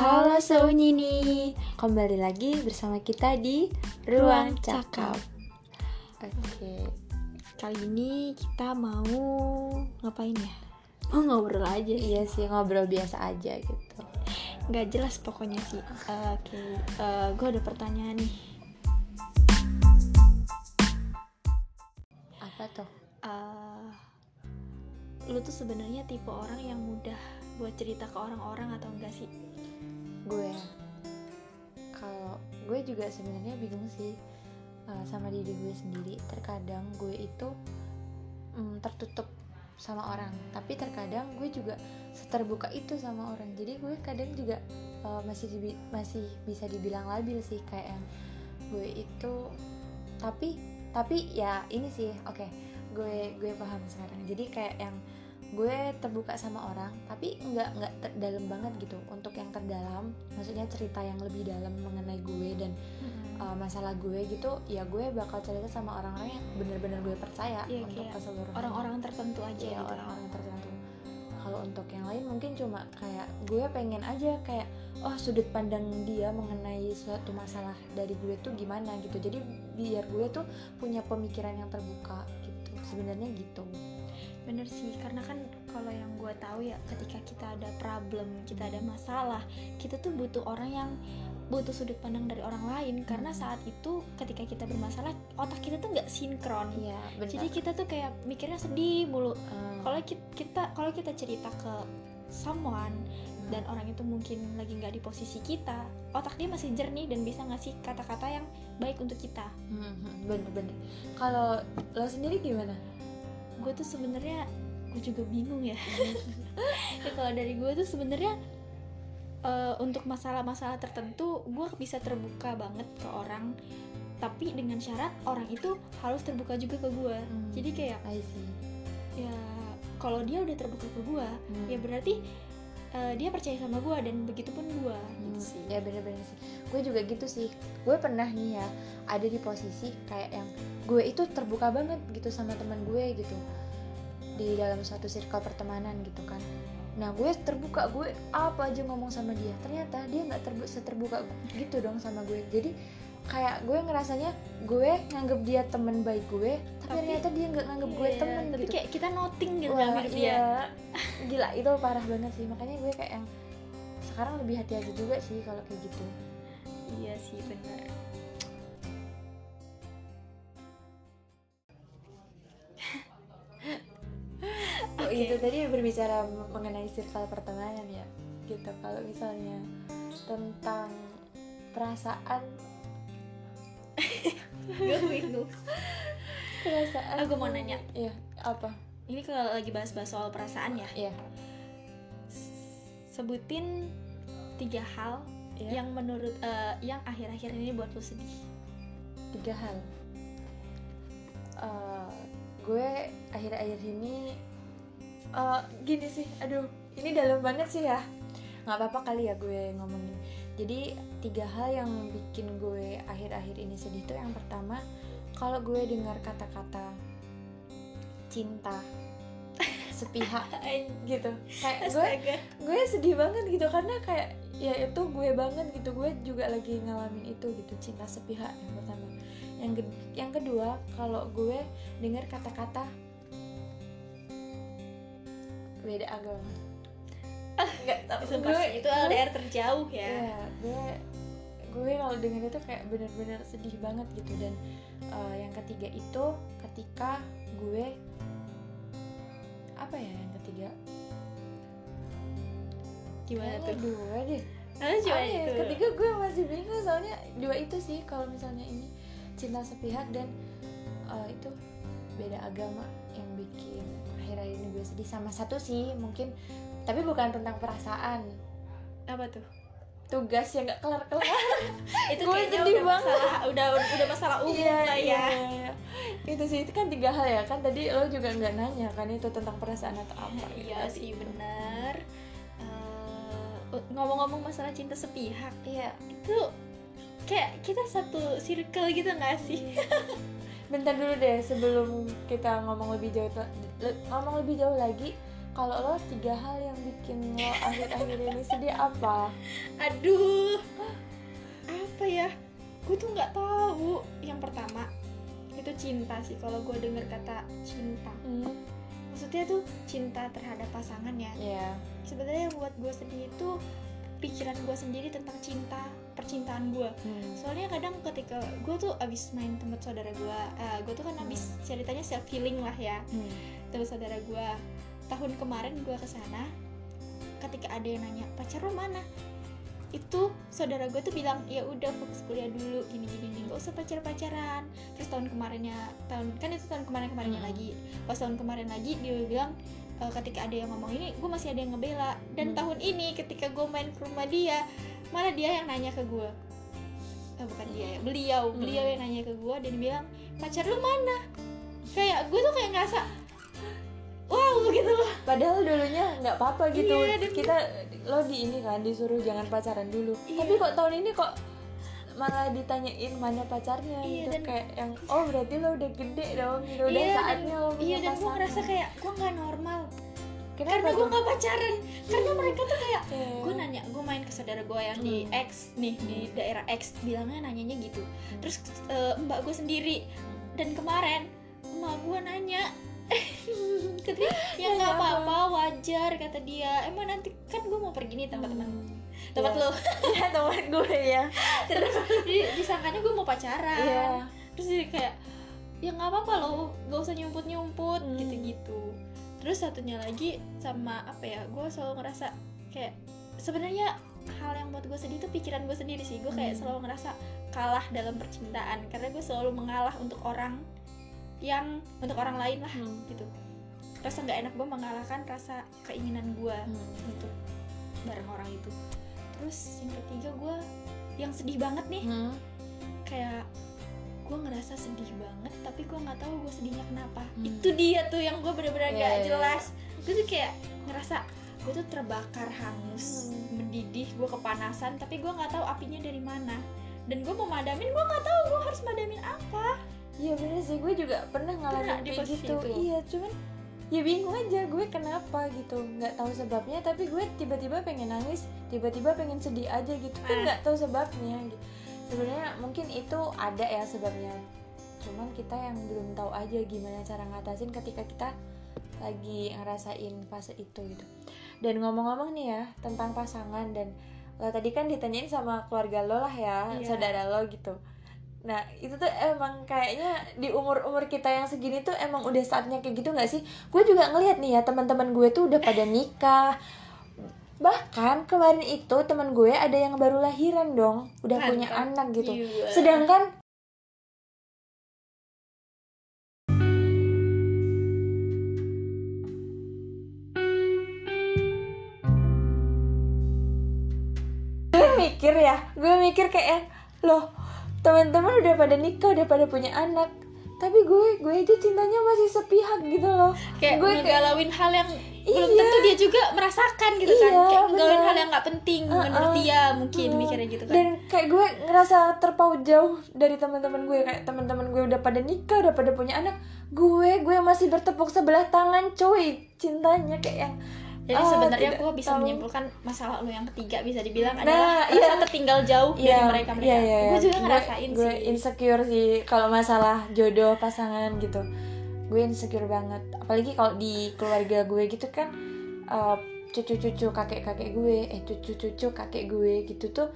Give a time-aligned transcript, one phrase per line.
[0.00, 3.68] Halo Saunyini, kembali lagi bersama kita di
[4.08, 5.12] Ruang Cakap.
[6.24, 6.88] Oke,
[7.60, 9.04] kali ini kita mau
[10.00, 10.56] ngapain ya?
[11.12, 12.16] Oh ngobrol aja sih.
[12.16, 14.00] Iya sih ngobrol biasa aja gitu.
[14.72, 15.84] Nggak jelas pokoknya sih.
[16.32, 18.32] Oke, eh, gue ada pertanyaan nih.
[22.40, 22.88] Apa tuh?
[23.20, 23.84] Eh,
[25.28, 27.20] lu tuh sebenarnya tipe orang yang mudah
[27.60, 29.28] buat cerita ke orang-orang atau enggak sih?
[30.30, 30.54] Gue.
[31.90, 32.38] Kalau
[32.70, 34.14] gue juga sebenarnya bingung sih
[34.86, 36.14] eh, sama diri gue sendiri.
[36.30, 37.50] Terkadang gue itu
[38.54, 39.26] mm, tertutup
[39.74, 41.74] sama orang, tapi terkadang gue juga
[42.30, 43.58] terbuka itu sama orang.
[43.58, 44.62] Jadi gue kadang juga
[45.02, 48.04] eh, masih masih bisa dibilang labil sih kayak yang
[48.70, 49.34] gue itu.
[50.22, 50.54] Tapi
[50.94, 52.46] tapi ya ini sih oke.
[52.94, 54.30] Gue gue paham sekarang.
[54.30, 54.94] Jadi kayak yang
[55.50, 60.14] gue terbuka sama orang tapi nggak nggak ter- dalam banget gitu untuk yang terdalam.
[60.38, 62.72] Maksudnya cerita yang lebih dalam mengenai gue dan
[63.40, 67.82] uh, masalah gue gitu ya gue bakal cerita sama orang-orang yang bener-bener gue percaya Iya,
[67.82, 68.54] untuk keseluruhan.
[68.54, 69.92] Orang-orang tertentu aja Iya, gitu.
[69.92, 70.68] orang-orang tertentu.
[71.40, 74.68] Kalau untuk yang lain mungkin cuma kayak gue pengen aja kayak
[75.00, 79.16] oh sudut pandang dia mengenai suatu masalah dari gue tuh gimana gitu.
[79.18, 79.40] Jadi
[79.74, 80.44] biar gue tuh
[80.78, 82.22] punya pemikiran yang terbuka.
[82.22, 82.39] gitu
[82.88, 83.64] sebenarnya gitu.
[84.48, 88.80] Bener sih, karena kan kalau yang gue tahu ya ketika kita ada problem, kita ada
[88.82, 89.42] masalah,
[89.76, 90.90] kita tuh butuh orang yang
[91.50, 92.96] butuh sudut pandang dari orang lain.
[93.02, 96.70] Karena saat itu ketika kita bermasalah otak kita tuh nggak sinkron.
[96.78, 99.34] Iya benar jadi kita tuh kayak mikirnya sedih mulu.
[99.34, 101.74] Eh, kalau ki- kita kalau kita cerita ke
[102.30, 103.50] someone Hmm.
[103.50, 105.82] dan orang itu mungkin lagi nggak di posisi kita
[106.14, 108.46] otak dia masih jernih dan bisa ngasih kata-kata yang
[108.80, 109.44] baik untuk kita.
[109.68, 110.72] Hmm, bener-bener.
[111.14, 111.60] Kalau
[111.92, 112.72] lo sendiri gimana?
[113.60, 114.48] Gue tuh sebenarnya
[114.90, 115.76] gue juga bingung ya.
[117.00, 118.36] Ya, kalau dari gue tuh sebenarnya
[119.40, 123.56] eh, untuk masalah-masalah tertentu gue bisa terbuka banget ke orang.
[124.20, 127.16] Tapi dengan syarat orang itu harus terbuka juga ke gue.
[127.16, 127.48] Hmm.
[127.54, 128.48] jadi kayak I see.
[129.16, 129.32] ya
[129.96, 131.66] kalau dia udah terbuka ke gue Hmm.
[131.68, 132.14] ya berarti
[132.90, 135.62] eh, dia percaya sama gue dan begitu pun gue Hmm, gitu sih.
[135.70, 136.38] ya bener-bener sih.
[136.68, 137.48] Gue juga gitu sih.
[137.82, 138.66] Gue pernah nih ya
[139.06, 140.48] ada di posisi kayak yang
[140.84, 143.36] gue itu terbuka banget gitu sama teman gue gitu
[144.36, 146.40] di dalam suatu circle pertemanan gitu kan.
[146.98, 151.22] Nah gue terbuka gue apa aja ngomong sama dia ternyata dia nggak terbu seterbuka
[151.54, 152.74] gitu dong sama gue jadi
[153.26, 154.30] kayak gue ngerasanya
[154.62, 158.44] gue nganggep dia teman baik gue tapi, Tapi- ternyata dia nggak nganggep gue Iya, temen
[158.48, 158.72] tapi gitu.
[158.72, 160.42] kayak kita noting gitu Wah, hidup dia iya.
[161.30, 162.44] gila itu parah banget sih.
[162.44, 163.24] Makanya gue kayak yang
[164.02, 166.04] sekarang lebih hati-hati juga sih kalau kayak gitu.
[166.98, 167.80] Iya sih benar.
[174.96, 175.16] Oh Oke.
[175.16, 178.04] itu tadi berbicara mengenai circle pertemanan ya
[178.44, 178.68] gitu.
[178.80, 179.56] Kalau misalnya
[180.24, 180.88] tentang
[181.72, 182.42] perasaan
[184.68, 185.48] gue bingung
[186.60, 187.80] perasaan Aku mau nanya.
[187.92, 188.68] iya apa?
[189.08, 190.88] Ini kalau lagi bahas-bahas soal perasaan ya?
[190.94, 191.12] Iya.
[193.10, 193.88] Sebutin
[194.56, 195.24] tiga hal
[195.60, 195.82] Iya.
[195.82, 198.32] yang menurut eh, yang akhir-akhir ini buat lu sedih.
[199.36, 199.76] Tiga hal.
[201.60, 202.08] Eh,
[202.64, 202.88] gue
[203.30, 204.32] akhir-akhir ini
[205.30, 206.64] eh, gini sih aduh
[206.96, 208.00] ini dalam banget sih ya.
[208.64, 210.16] Nggak apa-apa kali ya gue ngomongin
[210.60, 210.92] jadi
[211.24, 214.76] tiga hal yang bikin gue akhir-akhir ini sedih tuh yang pertama
[215.32, 216.92] kalau gue dengar kata-kata
[218.28, 218.76] cinta
[219.98, 220.44] sepihak
[221.08, 221.32] gitu.
[221.64, 222.08] Kayak gue
[222.60, 225.96] gue sedih banget gitu karena kayak ya itu gue banget gitu.
[225.96, 229.06] Gue juga lagi ngalamin itu gitu cinta sepihak yang pertama.
[229.60, 231.56] Yang ke- yang kedua kalau gue
[232.04, 232.84] dengar kata-kata
[235.80, 236.69] beda agama
[237.66, 238.22] nggak tahu.
[238.40, 240.08] Gue itu LDR terjauh ya.
[240.08, 240.84] Iya, gue
[241.70, 244.32] gue kalau dengar itu kayak bener-bener sedih banget gitu.
[244.38, 244.54] Dan
[245.06, 246.24] eh, yang ketiga itu
[246.68, 247.22] ketika
[247.60, 247.94] gue
[249.78, 250.68] apa ya yang ketiga?
[253.30, 253.78] Gimana Kayaknya tuh?
[253.78, 254.42] dua deh.
[254.80, 258.88] Lalu cuma ya, itu ketiga gue masih bingung soalnya dua itu sih kalau misalnya ini
[259.36, 260.26] cinta sepihak dan
[261.08, 261.48] eh, itu
[262.16, 262.84] beda agama
[263.16, 263.84] yang bikin
[264.20, 265.06] akhir-akhir ini gue sedih.
[265.08, 266.34] Sama satu sih mungkin
[266.84, 268.24] tapi bukan tentang perasaan.
[269.06, 269.44] Apa tuh?
[270.10, 271.22] Tugas yang nggak kelar-kelar.
[272.14, 273.06] Itu Gue sedih udah banget.
[273.06, 274.98] masalah udah udah masalah umum lah ya.
[274.98, 275.70] iya, iya.
[276.26, 277.42] itu sih itu kan tiga hal ya.
[277.46, 280.66] Kan tadi lo juga nggak nanya kan itu tentang perasaan atau apa gitu.
[280.66, 281.94] iya sih benar.
[282.58, 286.38] Eh, ngomong-ngomong masalah cinta sepihak iya itu
[287.30, 289.78] kayak kita satu circle gitu nggak sih?
[290.70, 291.88] Bentar dulu deh sebelum
[292.26, 293.30] kita ngomong lebih jauh
[294.10, 295.14] ngomong lebih jauh lagi
[295.60, 299.28] kalau lo tiga hal yang bikin lo akhir-akhir ini sedih apa?
[299.76, 300.56] Aduh.
[301.68, 302.32] Apa ya?
[302.88, 304.00] Gue tuh nggak tahu.
[304.24, 304.88] Yang pertama
[305.52, 308.08] itu cinta sih kalau gue denger kata cinta.
[308.24, 308.56] Hmm.
[309.10, 311.28] maksudnya tuh cinta terhadap pasangan ya.
[311.36, 311.76] Ya
[312.08, 313.48] sebenarnya yang buat gue sedih itu
[314.24, 315.80] pikiran gue sendiri tentang cinta
[316.12, 317.40] percintaan gue hmm.
[317.40, 321.56] soalnya kadang ketika gue tuh abis main tempat saudara gue uh, gue tuh kan abis
[321.64, 323.00] ceritanya self healing lah ya.
[323.12, 323.28] Hmm.
[323.74, 324.46] tempat saudara gue
[325.10, 326.46] tahun kemarin gue ke sana
[327.40, 329.02] ketika ada yang nanya pacar lo mana?
[329.90, 333.74] Itu saudara gue tuh bilang ya udah fokus kuliah dulu gini gini gini gak usah
[333.74, 334.62] pacar pacaran
[334.94, 335.74] terus tahun kemarinnya
[336.06, 337.50] tahun kan itu tahun kemarin kemarinnya Hmm.
[337.50, 337.70] lagi.
[338.06, 339.50] Pas tahun kemarin lagi dia bilang
[339.98, 342.12] e, ketika ada yang ngomong ini gue masih ada yang ngebela.
[342.38, 342.56] Dan Hmm.
[342.62, 344.62] tahun ini ketika gue main ke rumah dia
[345.10, 346.28] malah dia yang nanya ke gue
[347.40, 348.42] eh, bukan dia ya beliau.
[348.54, 348.60] Hmm.
[348.62, 350.04] beliau yang nanya ke gue dan bilang
[350.38, 351.16] pacar lu mana?
[351.90, 353.00] Kayak gue tuh kayak ngerasa
[354.30, 356.94] wow gitu loh padahal dulunya nggak apa-apa gitu.
[356.96, 357.56] Iya, dan- kita
[358.02, 360.14] lo di ini kan disuruh jangan pacaran dulu.
[360.24, 360.38] Iya.
[360.40, 361.32] tapi kok tahun ini kok
[362.12, 364.30] malah ditanyain mana pacarnya Iya, gitu.
[364.30, 366.82] dan- kayak yang oh berarti lo udah gede dong gitu.
[366.84, 369.80] Udah Iya, saatnya lo punya iya dan gue ngerasa kayak gue nggak normal.
[370.52, 371.74] Kenapa karena gue nggak pacaran.
[372.04, 373.28] Karena mereka tuh kayak Iya.
[373.40, 375.42] gue nanya gue main ke saudara gue yang di Hmm.
[375.42, 378.02] X nih di daerah X bilangnya nanyanya gitu.
[378.38, 378.56] Terus
[378.86, 379.96] eh, mbak gue sendiri.
[380.52, 381.24] Dan kemarin
[381.64, 382.62] emak gue nanya
[384.00, 385.06] katanya ya nggak Kenapa?
[385.20, 388.98] apa-apa wajar kata dia emang nanti kan gue mau pergi nih teman-teman Hmm.
[389.32, 389.60] tempat Iya.
[389.60, 389.68] lo
[390.08, 391.22] Iya, teman gue ya
[391.68, 394.08] terus di- disangkanya gue mau pacaran iya
[394.52, 395.14] terus jadi kayak
[395.78, 398.16] ya nggak apa-apa loh gak usah nyumput nyumput Hmm.
[398.16, 398.80] gitu-gitu
[399.38, 402.32] terus satunya lagi sama apa ya gue selalu ngerasa
[402.70, 402.92] kayak
[403.36, 403.96] sebenarnya
[404.36, 406.60] hal yang buat gue sedih itu pikiran gue sendiri sih gue kayak Hmm.
[406.60, 407.10] selalu ngerasa
[407.50, 410.60] kalah dalam percintaan karena gue selalu mengalah untuk orang
[411.40, 411.66] yang
[411.98, 413.00] untuk orang lain lah Hmm.
[413.06, 413.24] gitu
[414.00, 417.08] rasa nggak enak gue mengalahkan rasa keinginan gue Hmm.
[417.08, 417.32] untuk
[418.02, 418.70] bareng orang itu
[419.34, 420.56] terus yang ketiga gue
[421.16, 422.32] yang sedih banget nih Hmm.
[423.04, 423.44] kayak
[424.22, 427.44] gue ngerasa sedih banget tapi gue nggak tahu gue sedihnya kenapa Hmm.
[427.46, 429.64] itu dia tuh yang gue bener-bener Iya, gak iya, jelas
[430.00, 430.52] gue tuh kayak
[430.86, 431.16] ngerasa
[431.60, 433.58] gue tuh terbakar hangus Hmm.
[433.58, 436.56] mendidih gue kepanasan tapi gue nggak tahu apinya dari mana
[437.04, 439.66] dan gue mau madamin gue nggak tahu gue harus madamin apa
[440.20, 442.54] Iya bener sih, gue juga pernah ngalamin kayak gitu.
[442.60, 442.68] itu.
[442.68, 443.32] Iya, cuman
[443.90, 445.80] ya bingung aja gue kenapa gitu.
[445.80, 450.18] Nggak tahu sebabnya tapi gue tiba-tiba pengen nangis tiba-tiba pengen sedih aja gitu.
[450.20, 450.42] Kan Ah.
[450.44, 451.58] nggak tahu sebabnya gitu.
[452.06, 454.34] Sebenarnya mungkin itu ada ya sebabnya.
[455.00, 458.28] Cuman kita yang belum tahu aja gimana cara ngatasin ketika kita
[458.98, 461.04] lagi ngerasain fase itu gitu.
[461.58, 463.96] Dan ngomong-ngomong nih ya tentang pasangan dan
[464.36, 466.84] lo tadi kan ditanyain sama keluarga lo lah ya Iya.
[466.86, 467.76] saudara lo gitu
[468.40, 472.80] nah itu tuh emang kayaknya di umur umur kita yang segini tuh emang udah saatnya
[472.80, 473.44] kayak gitu nggak sih?
[473.68, 476.56] Gue juga ngelihat nih ya teman-teman gue tuh udah pada nikah.
[477.60, 482.08] Bahkan kemarin itu teman gue ada yang baru lahiran dong udah punya Mantap.
[482.08, 482.32] anak gitu.
[482.72, 483.36] Sedangkan
[494.72, 496.64] gue mikir ya gue mikir kayak
[497.04, 497.39] loh
[497.80, 500.12] teman-teman udah pada nikah udah pada punya anak.
[500.60, 503.32] Tapi gue gue aja cintanya masih sepihak gitu loh.
[503.56, 505.56] Kayak gue ngegalauin hal yang belum Iya.
[505.56, 507.32] tentu dia juga merasakan gitu kan.
[507.32, 509.00] Iya, kayak ngegalauin hal yang nggak penting Uh-uh.
[509.04, 510.20] menurut dia mungkin Uh-uh.
[510.20, 510.74] mikirnya gitu kan.
[510.76, 513.98] Dan kayak gue ngerasa terpaut jauh dari teman-teman gue.
[514.04, 516.36] Kayak teman-teman gue udah pada nikah udah pada punya anak.
[516.76, 519.48] Gue gue masih bertepuk sebelah tangan cuy.
[519.56, 520.54] Cintanya kayak yang
[521.10, 522.18] Jadi Ah, sebenarnya gue bisa tahu.
[522.20, 525.02] menyimpulkan masalah lo yang ketiga bisa dibilang Nah, adalah iya.
[525.02, 526.66] rasa tertinggal jauh dari Iya, mereka mereka.
[526.66, 528.22] iya, iya, gue juga Gue- ngerasain gue sih.
[528.28, 531.42] insecure sih kalau masalah jodoh pasangan gitu
[532.06, 535.30] gue insecure banget apalagi kalau di keluarga gue gitu kan
[535.84, 536.16] eh,
[536.48, 540.08] cucu-cucu kakek-kakek gue eh cucu-cucu kakek gue gitu tuh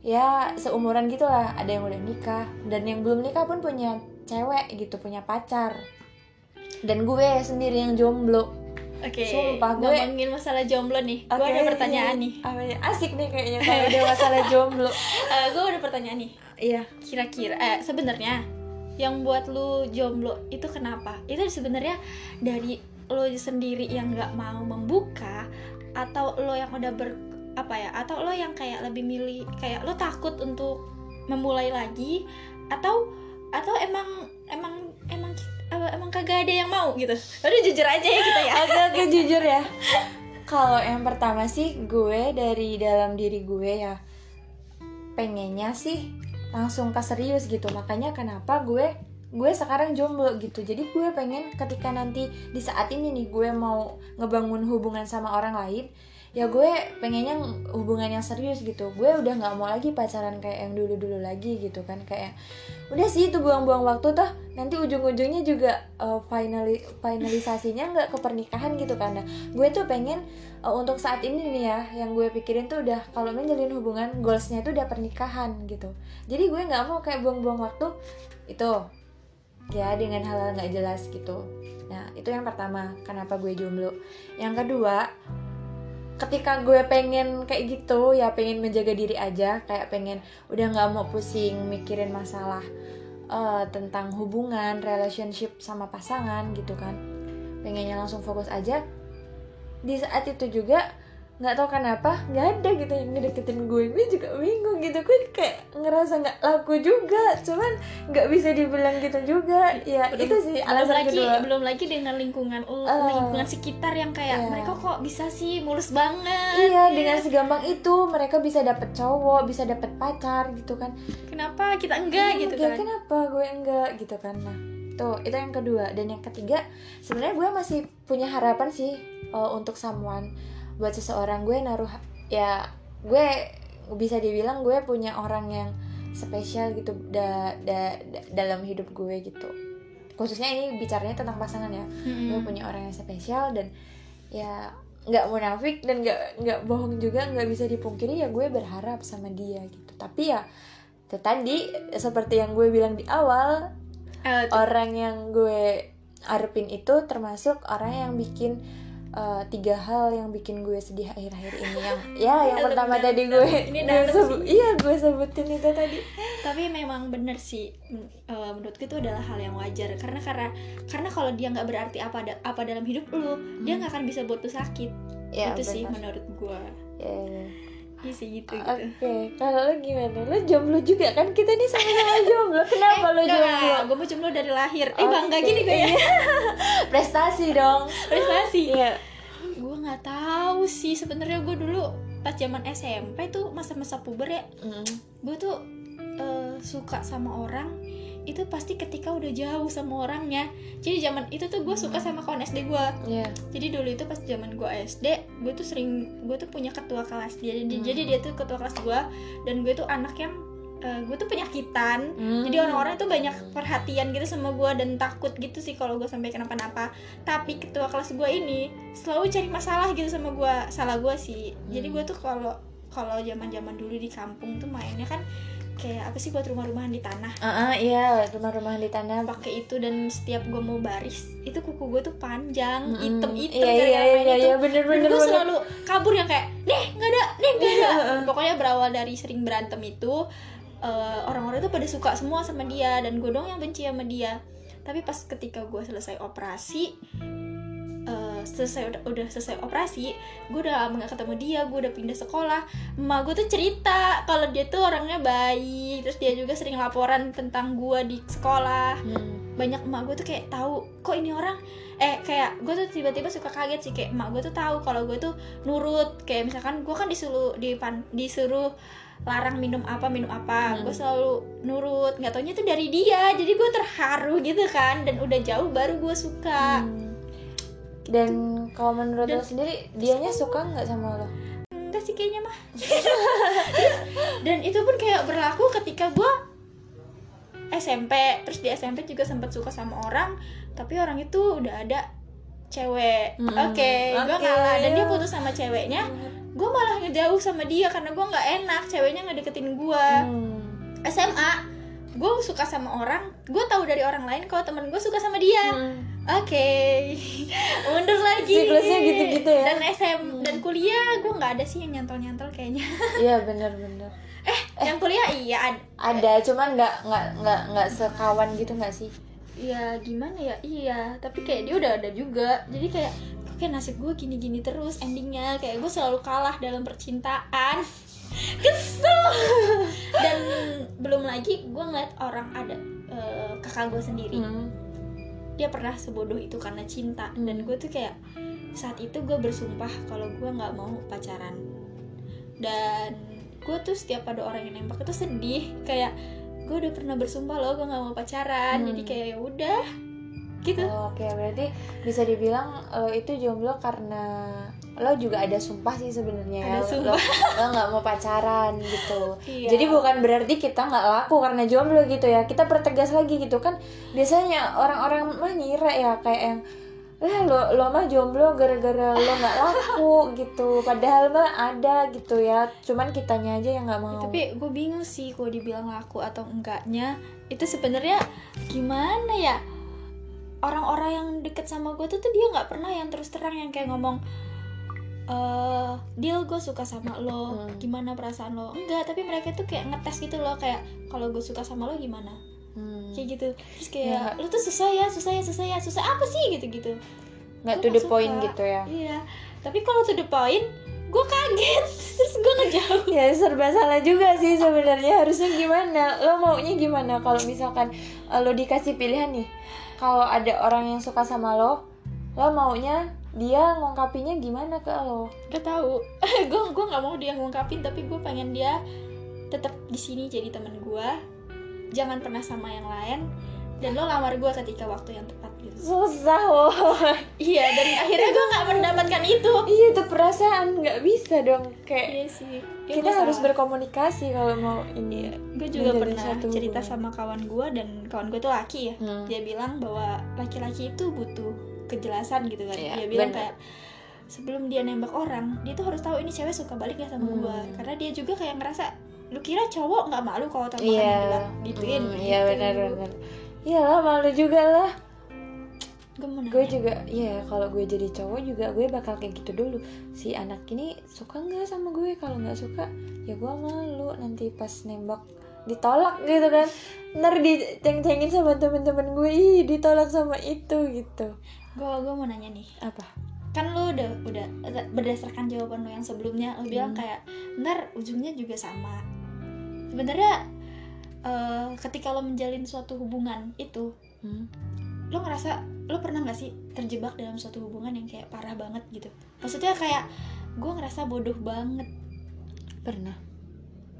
[0.00, 4.96] ya seumuran gitulah ada yang udah nikah dan yang belum nikah pun punya cewek gitu
[4.96, 5.76] punya pacar
[6.80, 8.52] dan gue sendiri yang jomblo
[8.98, 9.24] Oke.
[9.24, 11.24] Sumpah, gue- ngomongin masalah jomblo nih.
[11.24, 12.32] Gue Oke, ada pertanyaan nih.
[12.40, 12.76] Apa ya?
[12.82, 14.90] asik nih kayaknya kalau udah masalah jomblo
[15.46, 16.30] gue ada pertanyaan nih.
[16.56, 18.40] iya Kira-kira eh sebenarnya
[18.96, 21.20] yang buat lu jomblo itu kenapa?
[21.26, 22.00] Itu sebenarnya
[22.40, 25.44] dari lo sendiri yang nggak mau membuka
[25.92, 27.12] atau lo yang udah ber
[27.54, 27.90] apa ya?
[27.92, 30.80] Atau lo yang kayak lebih milih kayak lo takut untuk
[31.26, 32.24] memulai lagi
[32.66, 33.12] atau
[33.52, 34.08] atau emang
[34.48, 34.74] emang
[35.06, 35.32] emang
[35.86, 37.14] apa, emang kagak ada yang mau gitu.
[37.14, 38.52] Udah jujur aja ya kita ya.
[38.66, 39.62] Oke oke jujur ya.
[40.50, 43.94] Kalau yang pertama sih gue dari dalam diri gue ya
[45.14, 46.10] pengennya sih
[46.50, 47.70] langsung ke serius gitu.
[47.70, 48.98] Makanya kenapa gue
[49.30, 53.98] gue sekarang jomblo gitu jadi gue pengen ketika nanti di saat ini nih gue mau
[54.22, 55.84] ngebangun hubungan sama orang lain
[56.36, 56.68] ya gue
[57.00, 57.40] pengennya
[57.72, 58.92] hubungan yang serius gitu.
[58.92, 62.04] Gue udah nggak mau lagi pacaran kayak yang dulu dulu lagi gitu kan.
[62.04, 62.36] Kayak
[62.92, 68.76] udah sih itu buang-buang waktu tuh nanti ujung-ujungnya juga uh, finali finalisasinya nggak ke pernikahan
[68.76, 69.16] gitu kan.
[69.16, 69.24] Nah,
[69.56, 70.20] gue tuh pengen
[70.60, 74.60] uh, untuk saat ini nih ya yang gue pikirin tuh udah kalau menjalin hubungan goalsnya
[74.60, 75.88] tuh udah pernikahan gitu.
[76.28, 77.96] Jadi gue nggak mau kayak buang-buang waktu
[78.44, 78.70] itu
[79.72, 81.48] ya dengan hal-hal nggak jelas gitu.
[81.88, 83.96] Nah itu yang pertama kenapa gue jomblo.
[84.36, 85.08] Yang kedua
[86.16, 91.04] ketika gue pengen kayak gitu ya pengen menjaga diri aja kayak pengen udah nggak mau
[91.12, 92.64] pusing mikirin masalah
[93.28, 96.96] uh, tentang hubungan relationship sama pasangan gitu kan.
[97.60, 98.80] Pengennya langsung fokus aja.
[99.82, 100.90] Di saat itu juga
[101.36, 103.92] nggak tahu kenapa nggak ada gitu yang ngedeketin gue.
[103.92, 104.98] Gue juga bingung gitu.
[105.04, 107.24] Gue kayak ngerasa nggak laku juga.
[107.44, 107.72] Cuman
[108.08, 109.76] nggak bisa dibilang gitu juga.
[109.84, 111.34] Ya belum, itu sih alasan belum lagi, kedua.
[111.44, 114.48] belum lagi dengan lingkungan uh, lingkungan sekitar yang kayak yeah.
[114.48, 116.56] mereka kok bisa sih mulus banget.
[116.56, 116.96] Iya ya.
[116.96, 120.96] dengan segampang itu mereka bisa dapet cowok bisa dapet pacar gitu kan.
[121.28, 122.76] Kenapa kita enggak hmm, gitu kan?
[122.80, 124.36] kenapa gue enggak gitu kan?
[124.40, 124.56] Nah
[124.96, 125.92] tuh itu yang kedua.
[125.92, 126.64] Dan yang ketiga
[127.04, 127.78] sebenarnya gue masih
[128.08, 128.96] punya harapan sih
[129.36, 130.32] uh, untuk someone
[130.76, 131.90] buat seseorang gue naruh
[132.28, 132.68] ya
[133.06, 133.26] gue
[133.94, 135.70] bisa dibilang gue punya orang yang
[136.16, 139.48] spesial gitu da, da, da, dalam hidup gue gitu.
[140.16, 141.84] Khususnya ini bicaranya tentang pasangan ya.
[141.84, 142.28] Mm-hmm.
[142.32, 143.68] gue punya orang yang spesial dan
[144.32, 144.72] ya
[145.06, 149.62] nggak munafik dan nggak nggak bohong juga nggak bisa dipungkiri ya gue berharap sama dia
[149.68, 149.92] gitu.
[149.94, 150.42] Tapi ya
[151.06, 153.70] itu tadi seperti yang gue bilang di awal
[154.26, 155.94] uh, orang yang gue
[156.26, 158.58] arepin itu termasuk orang yang bikin
[159.16, 161.78] uh, tiga hal yang bikin gue sedih akhir-akhir ini.
[161.80, 165.98] Yang ya yang pertama tadi gue ini gue sebut iya gue sebutin itu tadi.
[166.44, 167.72] Tapi memang bener sih.
[168.28, 169.96] Uh, menurutku itu adalah hal yang wajar.
[169.96, 170.48] Karena karena
[170.86, 173.64] karena kalau dia nggak berarti apa ada apa dalam hidup lu hmm.
[173.64, 174.90] dia nggak akan bisa buat lu sakit.
[175.34, 175.72] Ya, itu bener.
[175.74, 176.60] sih menurut gue
[177.02, 177.44] ya, ya.
[178.04, 178.68] Iya sih gitu, gitu.
[178.68, 179.22] Oke, okay.
[179.40, 180.18] kalau lo gimana?
[180.28, 181.32] Lo jomblo juga kan?
[181.32, 182.62] Kita nih sama-sama jomblo.
[182.68, 183.76] Kenapa eh, lo jomblo?
[183.88, 184.86] Gue mau jomblo dari lahir.
[184.92, 185.08] Eh, okay.
[185.08, 185.88] bangga gini gue ya.
[186.92, 187.88] Prestasi dong.
[187.88, 188.62] Prestasi.
[188.76, 188.92] Iya.
[189.56, 194.44] Gue nggak tahu sih sebenarnya gue dulu pas zaman SMP tuh masa-masa puber ya.
[194.60, 194.86] Mm.
[195.24, 195.56] Gue tuh
[196.20, 197.70] uh, suka sama orang
[198.26, 200.50] itu pasti ketika udah jauh sama orangnya
[200.82, 203.30] jadi zaman itu tuh gue suka sama kawan SD gue yeah.
[203.54, 205.06] jadi dulu itu pas zaman gue SD
[205.46, 207.84] gue tuh sering gue tuh punya ketua kelas dia jadi, hmm.
[207.86, 209.00] jadi dia tuh ketua kelas gue
[209.46, 210.34] dan gue tuh anak yang
[210.82, 212.42] uh, gue tuh penyakitan hmm.
[212.50, 216.34] jadi orang-orang tuh banyak perhatian gitu sama gue dan takut gitu sih kalau gue sampai
[216.34, 216.90] kenapa-napa
[217.22, 221.70] tapi ketua kelas gue ini selalu cari masalah gitu sama gue salah gue sih hmm.
[221.70, 222.58] jadi gue tuh kalau
[222.90, 225.20] kalau zaman zaman dulu di kampung tuh mainnya kan
[225.76, 227.32] kayak apa sih buat rumah-rumahan di tanah?
[227.38, 229.28] Uh, uh, iya rumah-rumahan di tanah.
[229.28, 233.62] Pakai itu dan setiap gue mau baris itu kuku gue tuh panjang mm, hitam hitam
[233.62, 235.56] iya, iya, iya, iya, iya, bener, bener, gue selalu
[235.86, 237.90] kabur yang kayak nih nggak ada nih nggak ada.
[238.26, 240.26] Pokoknya berawal dari sering berantem itu
[240.82, 244.42] uh, orang-orang itu pada suka semua sama dia dan gue dong yang benci sama dia.
[244.82, 246.94] Tapi pas ketika gue selesai operasi
[248.46, 250.14] selesai udah, udah selesai operasi
[250.48, 252.62] gue udah nggak ketemu dia gue udah pindah sekolah.
[252.96, 257.74] Emak gue tuh cerita kalau dia tuh orangnya baik terus dia juga sering laporan tentang
[257.74, 259.02] gue di sekolah.
[259.02, 259.34] Hmm.
[259.56, 261.56] banyak emak gue tuh kayak tahu kok ini orang?
[261.96, 265.16] Eh kayak gue tuh tiba-tiba suka kaget sih kayak emak gue tuh tahu kalau gue
[265.16, 265.32] tuh
[265.64, 266.20] nurut.
[266.28, 268.76] Kayak misalkan gue kan disuruh dipan, disuruh
[269.24, 270.84] larang minum apa minum apa hmm.
[270.84, 271.32] gue selalu
[271.64, 272.20] nurut.
[272.20, 276.12] Nggak taunya tuh dari dia jadi gue terharu gitu kan dan udah jauh baru gue
[276.12, 276.84] suka.
[276.84, 277.05] Hmm
[278.06, 278.30] dan
[278.70, 281.26] kalau menurut dan, lo sendiri dianya suka nggak sama lo?
[281.74, 282.56] Enggak sih kayaknya mah.
[284.46, 286.32] Dan itu pun kayak berlaku ketika gue
[287.74, 288.14] SMP
[288.46, 290.38] terus di SMP juga sempat suka sama orang
[290.78, 292.10] tapi orang itu udah ada
[292.70, 293.38] cewek.
[293.42, 293.64] Mm -hmm.
[293.70, 294.76] oke okay, okay, gue ngalah.
[294.82, 296.06] Dan dia putus sama ceweknya.
[296.56, 298.82] Gue malah ngejauh sama dia karena gue nggak enak.
[298.86, 300.54] Ceweknya nggak deketin gue mm.
[301.10, 301.75] SMA
[302.16, 305.72] gue suka sama orang gue tahu dari orang lain kalau temen gue suka sama dia
[305.72, 307.14] mm Oke, okay.
[307.86, 308.66] mundur lagi.
[308.66, 309.62] Siklusnya gitu-gitu ya.
[309.62, 310.42] Dan SM hmm.
[310.42, 312.82] dan kuliah gue nggak ada sih yang nyantol-nyantol kayaknya.
[313.22, 314.10] Iya bener-bener.
[314.42, 315.78] Eh, eh, yang kuliah iya ada.
[315.94, 319.06] Ada, cuman nggak nggak nggak nggak sekawan gitu nggak sih?
[319.54, 320.56] Iya gimana ya?
[320.66, 322.66] Iya, tapi kayak dia udah ada juga.
[322.74, 323.12] Jadi kayak
[323.62, 327.86] kayak nasib gue gini-gini terus endingnya kayak gue selalu kalah dalam percintaan.
[328.62, 329.22] Kesel.
[330.16, 330.38] dan
[331.00, 332.76] belum lagi gue ngeliat orang ada
[333.12, 334.40] uh, kakak gue sendiri.
[334.40, 334.86] Hmm
[335.56, 338.12] dia pernah sebodoh itu karena cinta dan gue tuh kayak
[338.76, 341.56] saat itu gue bersumpah kalau gue nggak mau pacaran
[342.60, 343.16] dan
[343.64, 346.12] gue tuh setiap ada orang yang nembak itu sedih kayak
[346.68, 348.88] gue udah pernah bersumpah loh gue nggak mau pacaran Hmm.
[348.92, 349.82] jadi kayak ya udah
[350.66, 351.70] gitu Oh, Oke, berarti
[352.02, 354.50] bisa dibilang lo itu jomblo karena
[354.96, 356.74] lo juga ada sumpah sih sebenarnya ya.
[356.80, 357.14] Ada sumpah.
[357.14, 357.16] Lo
[357.56, 359.20] lo nggak mau pacaran gitu.
[359.46, 359.68] Iya.
[359.76, 362.44] Jadi bukan berarti kita nggak laku karena jomblo gitu ya.
[362.44, 363.78] Kita pertegas lagi gitu kan.
[364.12, 366.60] Biasanya orang-orang mah ngira ya kayak yang
[367.16, 370.80] lah lo lo mah jomblo gara-gara lo nggak laku gitu.
[370.84, 372.68] Padahal mah ada gitu ya.
[372.84, 374.20] Cuman kitanya aja yang nggak mau.
[374.20, 378.18] tapi gue bingung sih kalau dibilang laku atau enggaknya itu sebenarnya
[378.68, 379.56] gimana ya
[380.58, 383.86] orang-orang yang deket sama gue tuh tuh dia nggak pernah yang terus terang yang kayak
[383.86, 384.18] ngomong
[385.26, 387.74] eh deal gue suka sama lo Hmm.
[387.76, 388.70] gimana perasaan lo?
[388.72, 392.30] Enggak tapi mereka tuh kayak ngetes gitu loh kayak kalau gue suka sama lo gimana?
[392.72, 393.10] Hmm.
[393.10, 393.48] kayak gitu.
[393.76, 394.22] Terus kayak Ya.
[394.36, 396.52] lo tuh susah ya susah ya susah ya susah apa sih?
[396.52, 396.92] Gitu gitu
[397.64, 398.44] nggak to the nggak point suka.
[398.46, 398.82] gitu ya.
[398.86, 399.18] iya.
[399.60, 400.62] Tapi kalau to the point
[401.06, 401.84] gue kaget.
[402.16, 403.04] Terus gue ngejauh.
[403.08, 405.20] Ya serba salah juga sih sebenarnya.
[405.20, 406.20] Harusnya gimana?
[406.20, 407.18] Lo maunya gimana?
[407.18, 407.90] Kalau misalkan
[408.26, 409.46] eh, lo dikasih pilihan nih
[409.96, 411.84] kalau ada orang yang suka sama lo
[412.36, 415.28] lo maunya dia ngungkapinnya gimana ke lo?
[415.52, 416.00] Gak tahu.
[416.50, 418.80] Gue gue nggak mau dia ngungkapin tapi gue pengen dia
[419.52, 421.08] tetap di sini jadi teman gue
[421.92, 423.20] jangan pernah sama yang lain.
[423.76, 425.45] Dan lo lamar gue ketika waktu yang tepat
[425.76, 426.72] susah loh
[427.36, 429.52] iya dan akhirnya gue nggak mendapatkan itu.
[429.68, 430.66] Iya itu perasaan.
[430.80, 431.70] Nggak bisa dong.
[431.84, 432.58] Kayak iya sih.
[432.88, 437.88] Kita harus berkomunikasi kalau mau ini gue juga pernah satu cerita sama kawan gue dan
[438.08, 438.94] kawan gue tuh laki ya.
[438.98, 439.24] Hmm.
[439.28, 441.52] dia bilang bahwa laki-laki itu butuh
[441.86, 442.74] kejelasan gitu kan.
[442.78, 443.52] Iya, dia bilang bener.
[443.52, 443.54] kayak
[444.26, 447.42] sebelum dia nembak orang dia tuh harus tahu ini cewek suka balik gak sama Hmm.
[447.46, 448.84] gue karena dia juga kayak ngerasa
[449.30, 451.14] lu kira cowok nggak malu kalau tembakan iya.
[451.26, 452.02] bilang gituin.
[452.02, 452.50] Hmm, iya gitu.
[452.54, 453.10] benar benar
[453.66, 454.90] iyalah malu juga lah
[456.24, 459.78] gue juga ya kalau gue jadi cowok juga gue bakal kayak gitu dulu.
[460.16, 462.16] Si anak ini suka nggak sama gue?
[462.16, 462.88] Kalau nggak suka
[463.28, 465.20] ya gue malu nanti pas nembak
[465.68, 466.66] ditolak gitu kan.
[467.20, 471.36] Ntar diceng-cengin sama temen-temen gue ih ditolak sama itu gitu.
[471.76, 472.68] Gue gue mau nanya nih.
[472.80, 473.04] Apa?
[473.52, 474.46] Kan lu udah udah
[474.92, 477.00] berdasarkan jawaban lu yang sebelumnya lu bilang Hmm.
[477.04, 477.20] kayak
[477.60, 479.04] ntar ujungnya juga sama.
[479.92, 480.48] Sebenarnya
[481.26, 483.92] eh, ketika lo menjalin suatu hubungan itu
[484.24, 484.48] Hmm?
[485.10, 485.50] Lo ngerasa
[485.86, 489.08] lo pernah nggak sih terjebak dalam suatu hubungan yang kayak parah banget gitu?
[489.38, 490.10] Maksudnya kayak
[490.58, 491.86] gue ngerasa bodoh banget.
[492.82, 493.14] Pernah.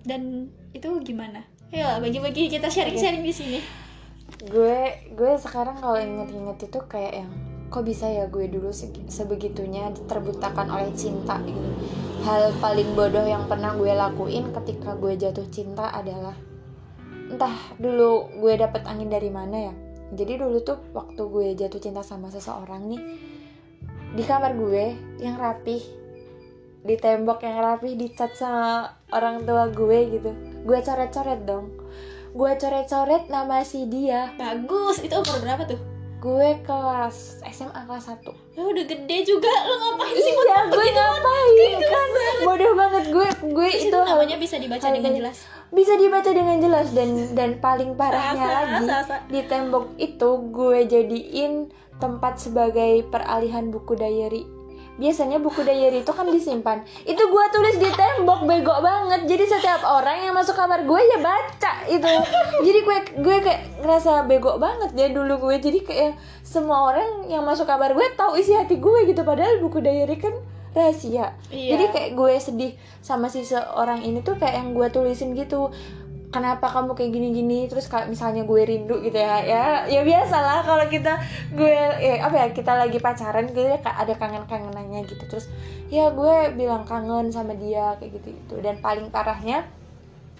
[0.02, 1.46] Dan itu gimana?
[1.70, 3.58] Ya bagi-bagi kita sharing-sharing di sini.
[4.46, 7.30] Gue gue sekarang kalau inget-inget itu kayak yang
[7.66, 11.70] kok bisa ya gue dulu segi- sebegitunya terbutakan oleh cinta gitu.
[12.26, 16.34] Hal paling bodoh yang pernah gue lakuin ketika gue jatuh cinta adalah
[17.26, 19.74] entah dulu gue dapet angin dari mana ya
[20.14, 23.02] jadi dulu tuh waktu gue jatuh cinta sama seseorang nih
[24.14, 25.82] di kamar gue yang rapih
[26.86, 30.30] di tembok yang rapih dicat sama orang tua gue gitu.
[30.62, 31.74] Gue coret-coret dong.
[32.30, 34.30] Gue coret-coret nama si dia.
[34.38, 35.02] Bagus.
[35.02, 40.16] Itu umur berapa tuh gue kelas SMA kelas 1 ya udah gede juga lo ngapain
[40.16, 41.52] sih iya gue ngapain?
[41.86, 42.08] Kan
[42.42, 45.36] bodoh banget gue gue itu, itu namanya bisa dibaca dengan jelas?
[45.68, 49.16] Bisa dibaca dengan jelas dan dan paling parahnya Sasa, lagi sasa.
[49.28, 51.52] di tembok itu gue jadiin
[52.00, 54.55] tempat sebagai peralihan buku diary
[54.96, 56.82] biasanya buku diary itu kan disimpan.
[57.04, 59.28] Itu gue tulis di tembok bego banget.
[59.28, 62.12] Jadi setiap orang yang masuk kamar gue ya baca itu.
[62.64, 65.56] Jadi gue gue kayak ngerasa bego banget ya dulu gue.
[65.60, 69.20] Jadi kayak semua orang yang masuk kamar gue tahu isi hati gue gitu.
[69.22, 70.32] Padahal buku diary kan
[70.76, 71.32] rahasia.
[71.48, 71.72] Iya.
[71.72, 75.72] jadi kayak gue sedih sama si seorang ini tuh kayak yang gue tulisin gitu
[76.30, 77.70] kenapa kamu kayak gini-gini?
[77.70, 81.18] Terus kalau misalnya gue rindu gitu ya ya ya biasa lah kalau kita
[81.54, 85.24] gue ya, apa ya kita lagi pacaran gitu ya ada kangen-kangenannya gitu.
[85.26, 85.46] Terus
[85.88, 88.54] ya gue bilang kangen sama dia kayak gitu gitu.
[88.60, 89.66] Dan paling parahnya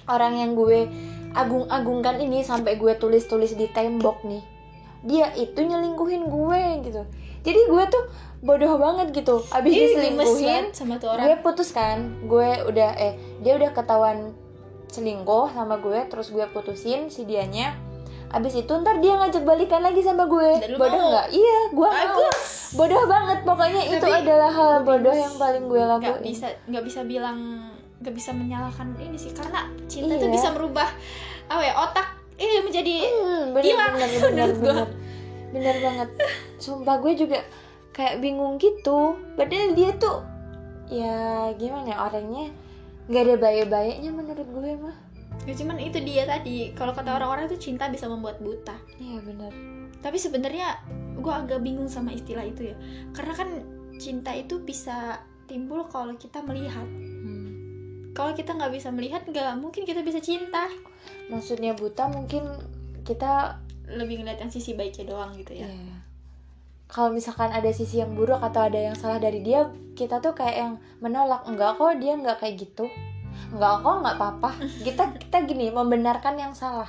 [0.07, 0.87] orang yang gue
[1.37, 4.41] agung-agungkan ini sampai gue tulis-tulis di tembok nih
[5.07, 7.03] dia itu nyelingkuhin gue gitu.
[7.47, 8.05] Jadi gue tuh
[8.43, 9.39] bodoh banget gitu.
[9.55, 11.31] Abis Ih, diselingkuhin sama tuh orang.
[11.31, 14.35] gue putus kan gue udah eh dia udah ketahuan
[14.97, 17.77] selingkuh sama gue terus gue putusin si dianya.
[18.27, 20.75] Abis itu ntar dia ngajak balikan lagi sama gue.
[20.75, 21.29] Bodoh nggak?
[21.31, 22.27] Iya gue mau.
[22.75, 23.39] Bodoh banget.
[23.43, 26.23] Pokoknya itu Tapi adalah hal bodoh yang paling gue nggak lakuin.
[26.25, 27.39] bisa nggak bisa bilang
[27.97, 29.31] nggak bisa menyalahkan ini sih.
[29.31, 30.21] Karena cinta Iya.
[30.21, 30.89] tuh bisa merubah
[31.47, 32.09] apa ya otak.
[32.37, 34.73] Eh menjadi Hmm, bener, Hilang bener, bener, gua.
[34.75, 34.89] bener.
[35.49, 36.09] Bener banget.
[36.59, 37.39] Sumpah gue juga
[37.93, 39.15] kayak bingung gitu.
[39.35, 40.21] Padahal dia tuh
[40.87, 41.15] Ya
[41.55, 42.47] gimana ya orangnya
[43.07, 44.97] Gak ada baik-baiknya menurut gue mah.
[45.47, 46.75] Ya cuman itu dia tadi.
[46.75, 48.75] Kalau kata orang-orang tuh cinta bisa membuat buta.
[48.99, 50.79] Iya bener tapi sebenarnya
[51.19, 52.77] gue agak bingung sama istilah itu ya.
[53.11, 53.49] Karena kan
[53.99, 55.19] cinta itu bisa
[55.51, 56.87] timbul kalau kita melihat.
[56.87, 57.35] Hmm.
[58.17, 60.71] kalau kita nggak bisa melihat nggak mungkin kita bisa cinta.
[61.29, 62.49] Maksudnya buta mungkin
[63.05, 63.61] kita
[63.93, 65.69] lebih ngeliat yang sisi baiknya doang gitu ya.
[65.69, 65.96] Iya.
[66.87, 69.67] Kalau misalkan ada sisi yang buruk atau ada yang salah dari dia,
[69.99, 70.73] kita tuh kayak yang
[71.03, 71.43] menolak.
[71.51, 72.87] Enggak kok dia nggak kayak gitu.
[73.51, 74.51] Enggak kok nggak apa-apa.
[74.87, 76.89] Kita kita gini membenarkan yang salah.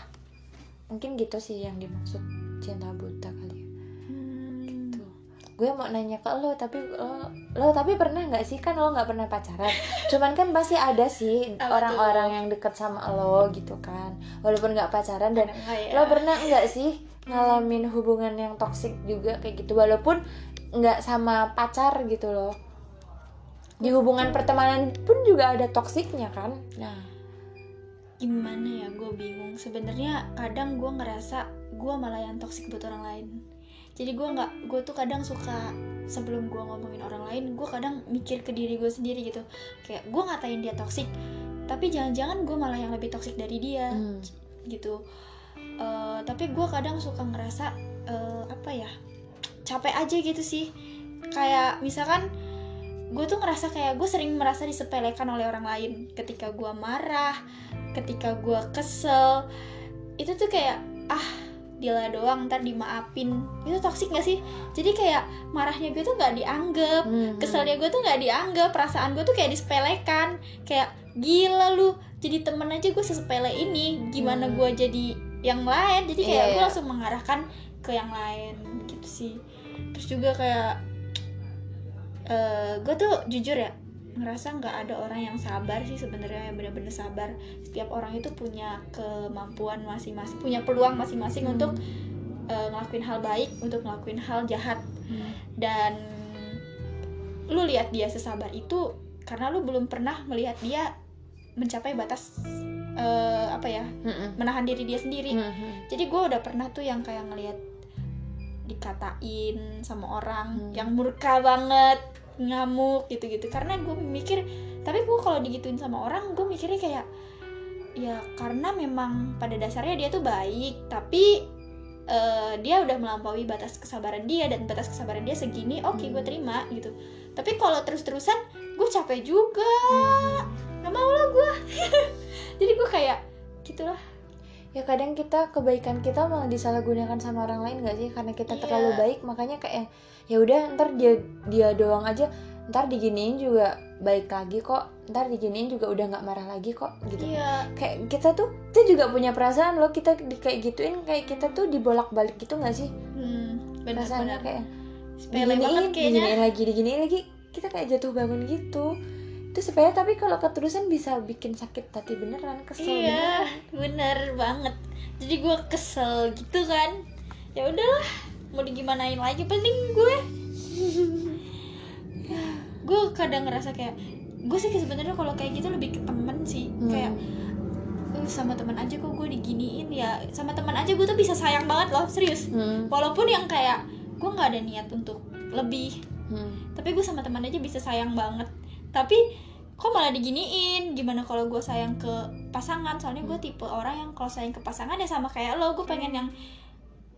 [0.87, 2.21] Mungkin gitu sih yang dimaksud
[2.63, 3.29] cinta buta
[5.57, 8.61] Gue mau nanya ke lo, tapi lo, lo tapi pernah nggak sih?
[8.61, 9.73] Kan lo nggak pernah pacaran.
[10.05, 14.13] Cuman kan pasti ada sih orang-orang yang deket sama lo gitu kan.
[14.45, 15.97] Walaupun nggak pacaran dan ya?
[15.97, 19.73] lo pernah nggak sih ngalamin hubungan yang toksik juga kayak gitu?
[19.73, 20.21] Walaupun
[20.77, 22.53] nggak sama pacar gitu loh
[23.77, 26.53] di hubungan pertemanan pun juga ada toksiknya kan?
[26.77, 27.01] Nah.
[28.21, 28.87] Gimana ya?
[28.93, 29.57] Gue bingung.
[29.57, 33.27] Sebenarnya kadang gue ngerasa gue malah yang toksik buat orang lain
[33.97, 35.73] jadi gue nggak gue tuh kadang suka
[36.07, 39.41] sebelum gue ngomongin orang lain gue kadang mikir ke diri gue sendiri gitu.
[39.89, 41.09] Kayak gue ngatain dia toksik
[41.67, 44.23] tapi jangan-jangan gue malah yang lebih toksik dari dia hmm.
[44.71, 45.03] gitu.
[45.57, 47.65] Eh, tapi gue kadang suka ngerasa
[48.07, 48.89] eh, apa ya
[49.67, 50.71] capek aja gitu sih.
[51.33, 52.31] Kayak misalkan
[53.11, 55.91] gue tuh ngerasa kayak gue sering merasa disepelekan oleh orang lain.
[56.13, 57.35] Ketika gue marah
[57.97, 59.49] ketika gue kesel
[60.21, 60.77] itu tuh kayak
[61.09, 61.27] ah
[61.77, 64.41] dia doang ntar dimaafin itu toksik gak sih
[64.73, 67.37] jadi kayak marahnya gue tuh nggak dianggap Hmm.
[67.37, 72.67] keselnya gue tuh nggak dianggap perasaan gue tuh kayak disepelekan kayak gila lu jadi temen
[72.67, 74.57] aja gue sesepele ini gimana Hmm.
[74.57, 75.05] gue jadi
[75.41, 76.65] yang lain jadi kayak Iya, gue iya.
[76.65, 77.39] langsung mengarahkan
[77.79, 79.33] ke yang lain gitu sih
[79.93, 80.81] terus juga kayak
[82.27, 83.71] eh gue tuh jujur ya
[84.17, 87.29] ngerasa nggak ada orang yang sabar sih sebenarnya yang bener-bener sabar
[87.61, 91.53] setiap orang itu punya kemampuan masing-masing punya peluang masing-masing Hmm.
[91.55, 91.71] untuk
[92.47, 95.31] eh, ngelakuin hal baik untuk ngelakuin hal jahat Hmm.
[95.55, 95.93] dan
[97.47, 98.91] lu lihat dia sesabar itu
[99.23, 100.95] karena lu belum pernah melihat dia
[101.55, 102.39] mencapai batas
[102.97, 104.33] eh, apa ya Hmm.
[104.35, 105.85] menahan diri dia sendiri Hmm.
[105.85, 107.57] jadi gue udah pernah tuh yang kayak ngelihat
[108.67, 110.71] dikatain sama orang Hmm.
[110.75, 111.99] yang murka banget
[112.37, 114.45] ngamuk gitu-gitu karena gue mikir
[114.85, 117.05] tapi gue kalau digituin sama orang gue mikirnya kayak
[117.97, 121.43] ya karena memang pada dasarnya dia tuh baik tapi
[122.07, 126.23] eh, dia udah melampaui batas kesabaran dia dan batas kesabaran dia segini oke gue Hmm.
[126.23, 126.93] terima gitu
[127.33, 128.37] tapi kalau terus-terusan
[128.77, 130.45] gue capek juga Hmm.
[130.85, 131.51] nggak mau lah gue
[132.61, 133.19] jadi gue kayak
[133.65, 133.99] gitulah
[134.77, 138.09] ya kadang kita kebaikan kita malah disalahgunakan sama orang lain gak sih?
[138.13, 138.61] Karena kita Iya.
[138.61, 139.89] terlalu baik makanya kayak
[140.29, 141.17] ya udah ntar dia
[141.49, 142.29] dia doang aja.
[142.69, 144.91] Ntar diginiin juga baik lagi kok.
[145.09, 147.25] Ntar diginiin juga udah nggak marah lagi kok gitu.
[147.25, 147.73] Iya.
[147.73, 151.65] Kayak kita tuh kita juga punya perasaan loh kita di, kayak gituin kayak kita tuh
[151.65, 152.93] dibolak balik gitu nggak sih?
[153.17, 154.61] Hmm, perasaannya benar-benar kayak
[155.33, 158.93] diginiin diginiin lagi diginiin lagi kita kayak jatuh bangun gitu
[159.57, 163.41] itu supaya tapi kalau keterusan bisa bikin sakit hati beneran kesel iya
[163.73, 163.73] beneran.
[163.73, 164.75] bener banget.
[165.17, 167.01] Jadi gue kesel gitu kan.
[167.57, 168.05] Ya udahlah
[168.53, 170.15] mau digimanain lagi penting gue.
[172.85, 173.97] Gue kadang ngerasa kayak
[174.45, 176.69] gue sih sebenarnya kalau kayak gitu lebih ke temen sih.
[176.69, 176.93] Hmm.
[176.93, 177.13] kayak
[178.13, 180.21] "Eh, sama teman aja kok gue diginiin ya.
[180.29, 182.45] Sama teman aja gue tuh bisa sayang banget loh serius.
[182.53, 183.89] Hmm, walaupun yang kayak
[184.21, 186.05] gue nggak ada niat untuk lebih.
[186.27, 186.51] Hmm.
[186.75, 188.45] tapi gue sama teman aja bisa sayang banget.
[188.91, 189.46] Tapi
[189.77, 190.91] kok malah diginiin?
[190.91, 192.09] Gimana kalau gue sayang ke
[192.49, 192.97] pasangan?
[192.97, 195.71] Soalnya gue tipe orang yang kalau sayang ke pasangan ya sama kayak lo.
[195.71, 196.27] Gue pengen yang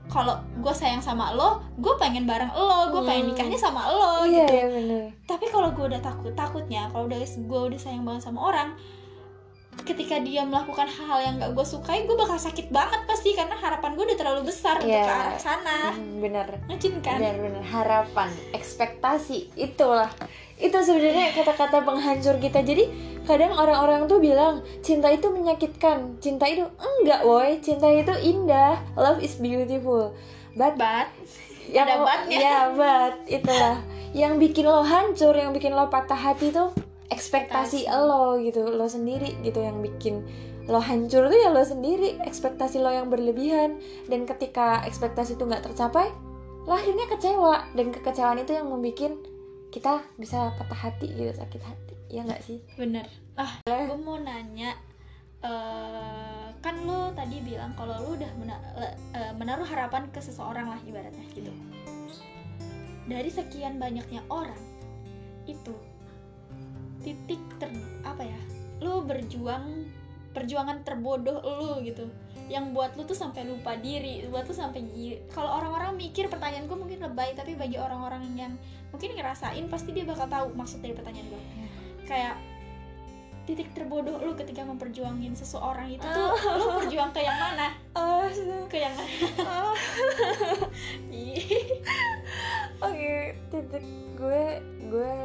[0.07, 2.91] kalau gue sayang sama lo gue pengen bareng lo.
[2.91, 3.31] Gue pengen Hmm.
[3.31, 4.53] nikahnya sama lo iya gitu.
[4.53, 5.03] iya bener.
[5.23, 8.75] Tapi kalau gue udah takut takutnya kalau udah gue udah sayang banget sama orang
[9.79, 13.95] ketika dia melakukan hal yang gak gue sukai gue bakal sakit banget pasti karena harapan
[13.95, 15.07] gue udah terlalu besar untuk Iya.
[15.07, 15.77] ke arah sana.
[15.95, 16.47] Hmm, bener.
[16.67, 17.15] Ngecin kan?
[17.15, 17.63] Bener bener.
[17.63, 20.11] Harapan ekspektasi itulah
[20.59, 22.59] itu sebenarnya kata-kata penghancur kita.
[22.59, 22.91] Jadi
[23.23, 26.19] kadang orang-orang tuh bilang cinta itu menyakitkan.
[26.19, 28.75] Cinta itu enggak woi cinta itu indah.
[28.99, 30.11] Love is beautiful.
[30.59, 31.15] But bat
[31.71, 32.37] yang Ada batnya.
[32.37, 33.13] ya but.
[33.31, 33.79] Itulah.
[34.11, 36.75] Yang bikin lo hancur yang bikin lo patah hati tuh
[37.07, 38.67] ekspektasi lo gitu.
[38.67, 40.27] Lo sendiri gitu yang bikin
[40.67, 42.19] lo hancur tuh ya lo sendiri.
[42.27, 43.79] Ekspektasi lo yang berlebihan.
[44.11, 46.11] Dan ketika ekspektasi itu nggak tercapai
[46.67, 47.63] lo akhirnya kecewa.
[47.79, 49.15] Dan kekecewaan itu yang membuat
[49.69, 51.95] kita bisa patah hati gitu sakit hati.
[52.09, 52.59] Ya nggak sih?
[52.75, 53.05] Bener.
[53.37, 54.73] Ah gue mau nanya
[55.39, 60.67] eh kan lo tadi bilang kalau lo udah mena- le- eh, menaruh harapan ke seseorang
[60.67, 61.53] lah ibaratnya gitu.
[63.07, 64.59] Dari sekian banyaknya orang
[65.47, 65.73] itu
[66.99, 67.71] titik ter
[68.03, 68.41] apa ya?
[68.83, 69.87] Lo berjuang
[70.35, 72.05] perjuangan terbodoh lo gitu
[72.49, 74.81] yang buat lo tuh sampai lupa diri buat lo sampai
[75.29, 78.57] kalau orang-orang mikir pertanyaan gue mungkin lebay tapi bagi orang-orang yang
[78.89, 81.41] mungkin ngerasain pasti dia bakal tahu maksud dari pertanyaan gue
[82.09, 82.35] kayak
[83.49, 87.73] titik terbodoh lu ketika memperjuangin seseorang itu tuh lu berjuang ke yang mana?
[87.97, 88.29] Oh.
[88.69, 89.09] Ke yang mana?
[91.09, 91.49] Ih.
[92.85, 93.13] oke
[93.49, 94.43] titik gue
[94.85, 95.15] gue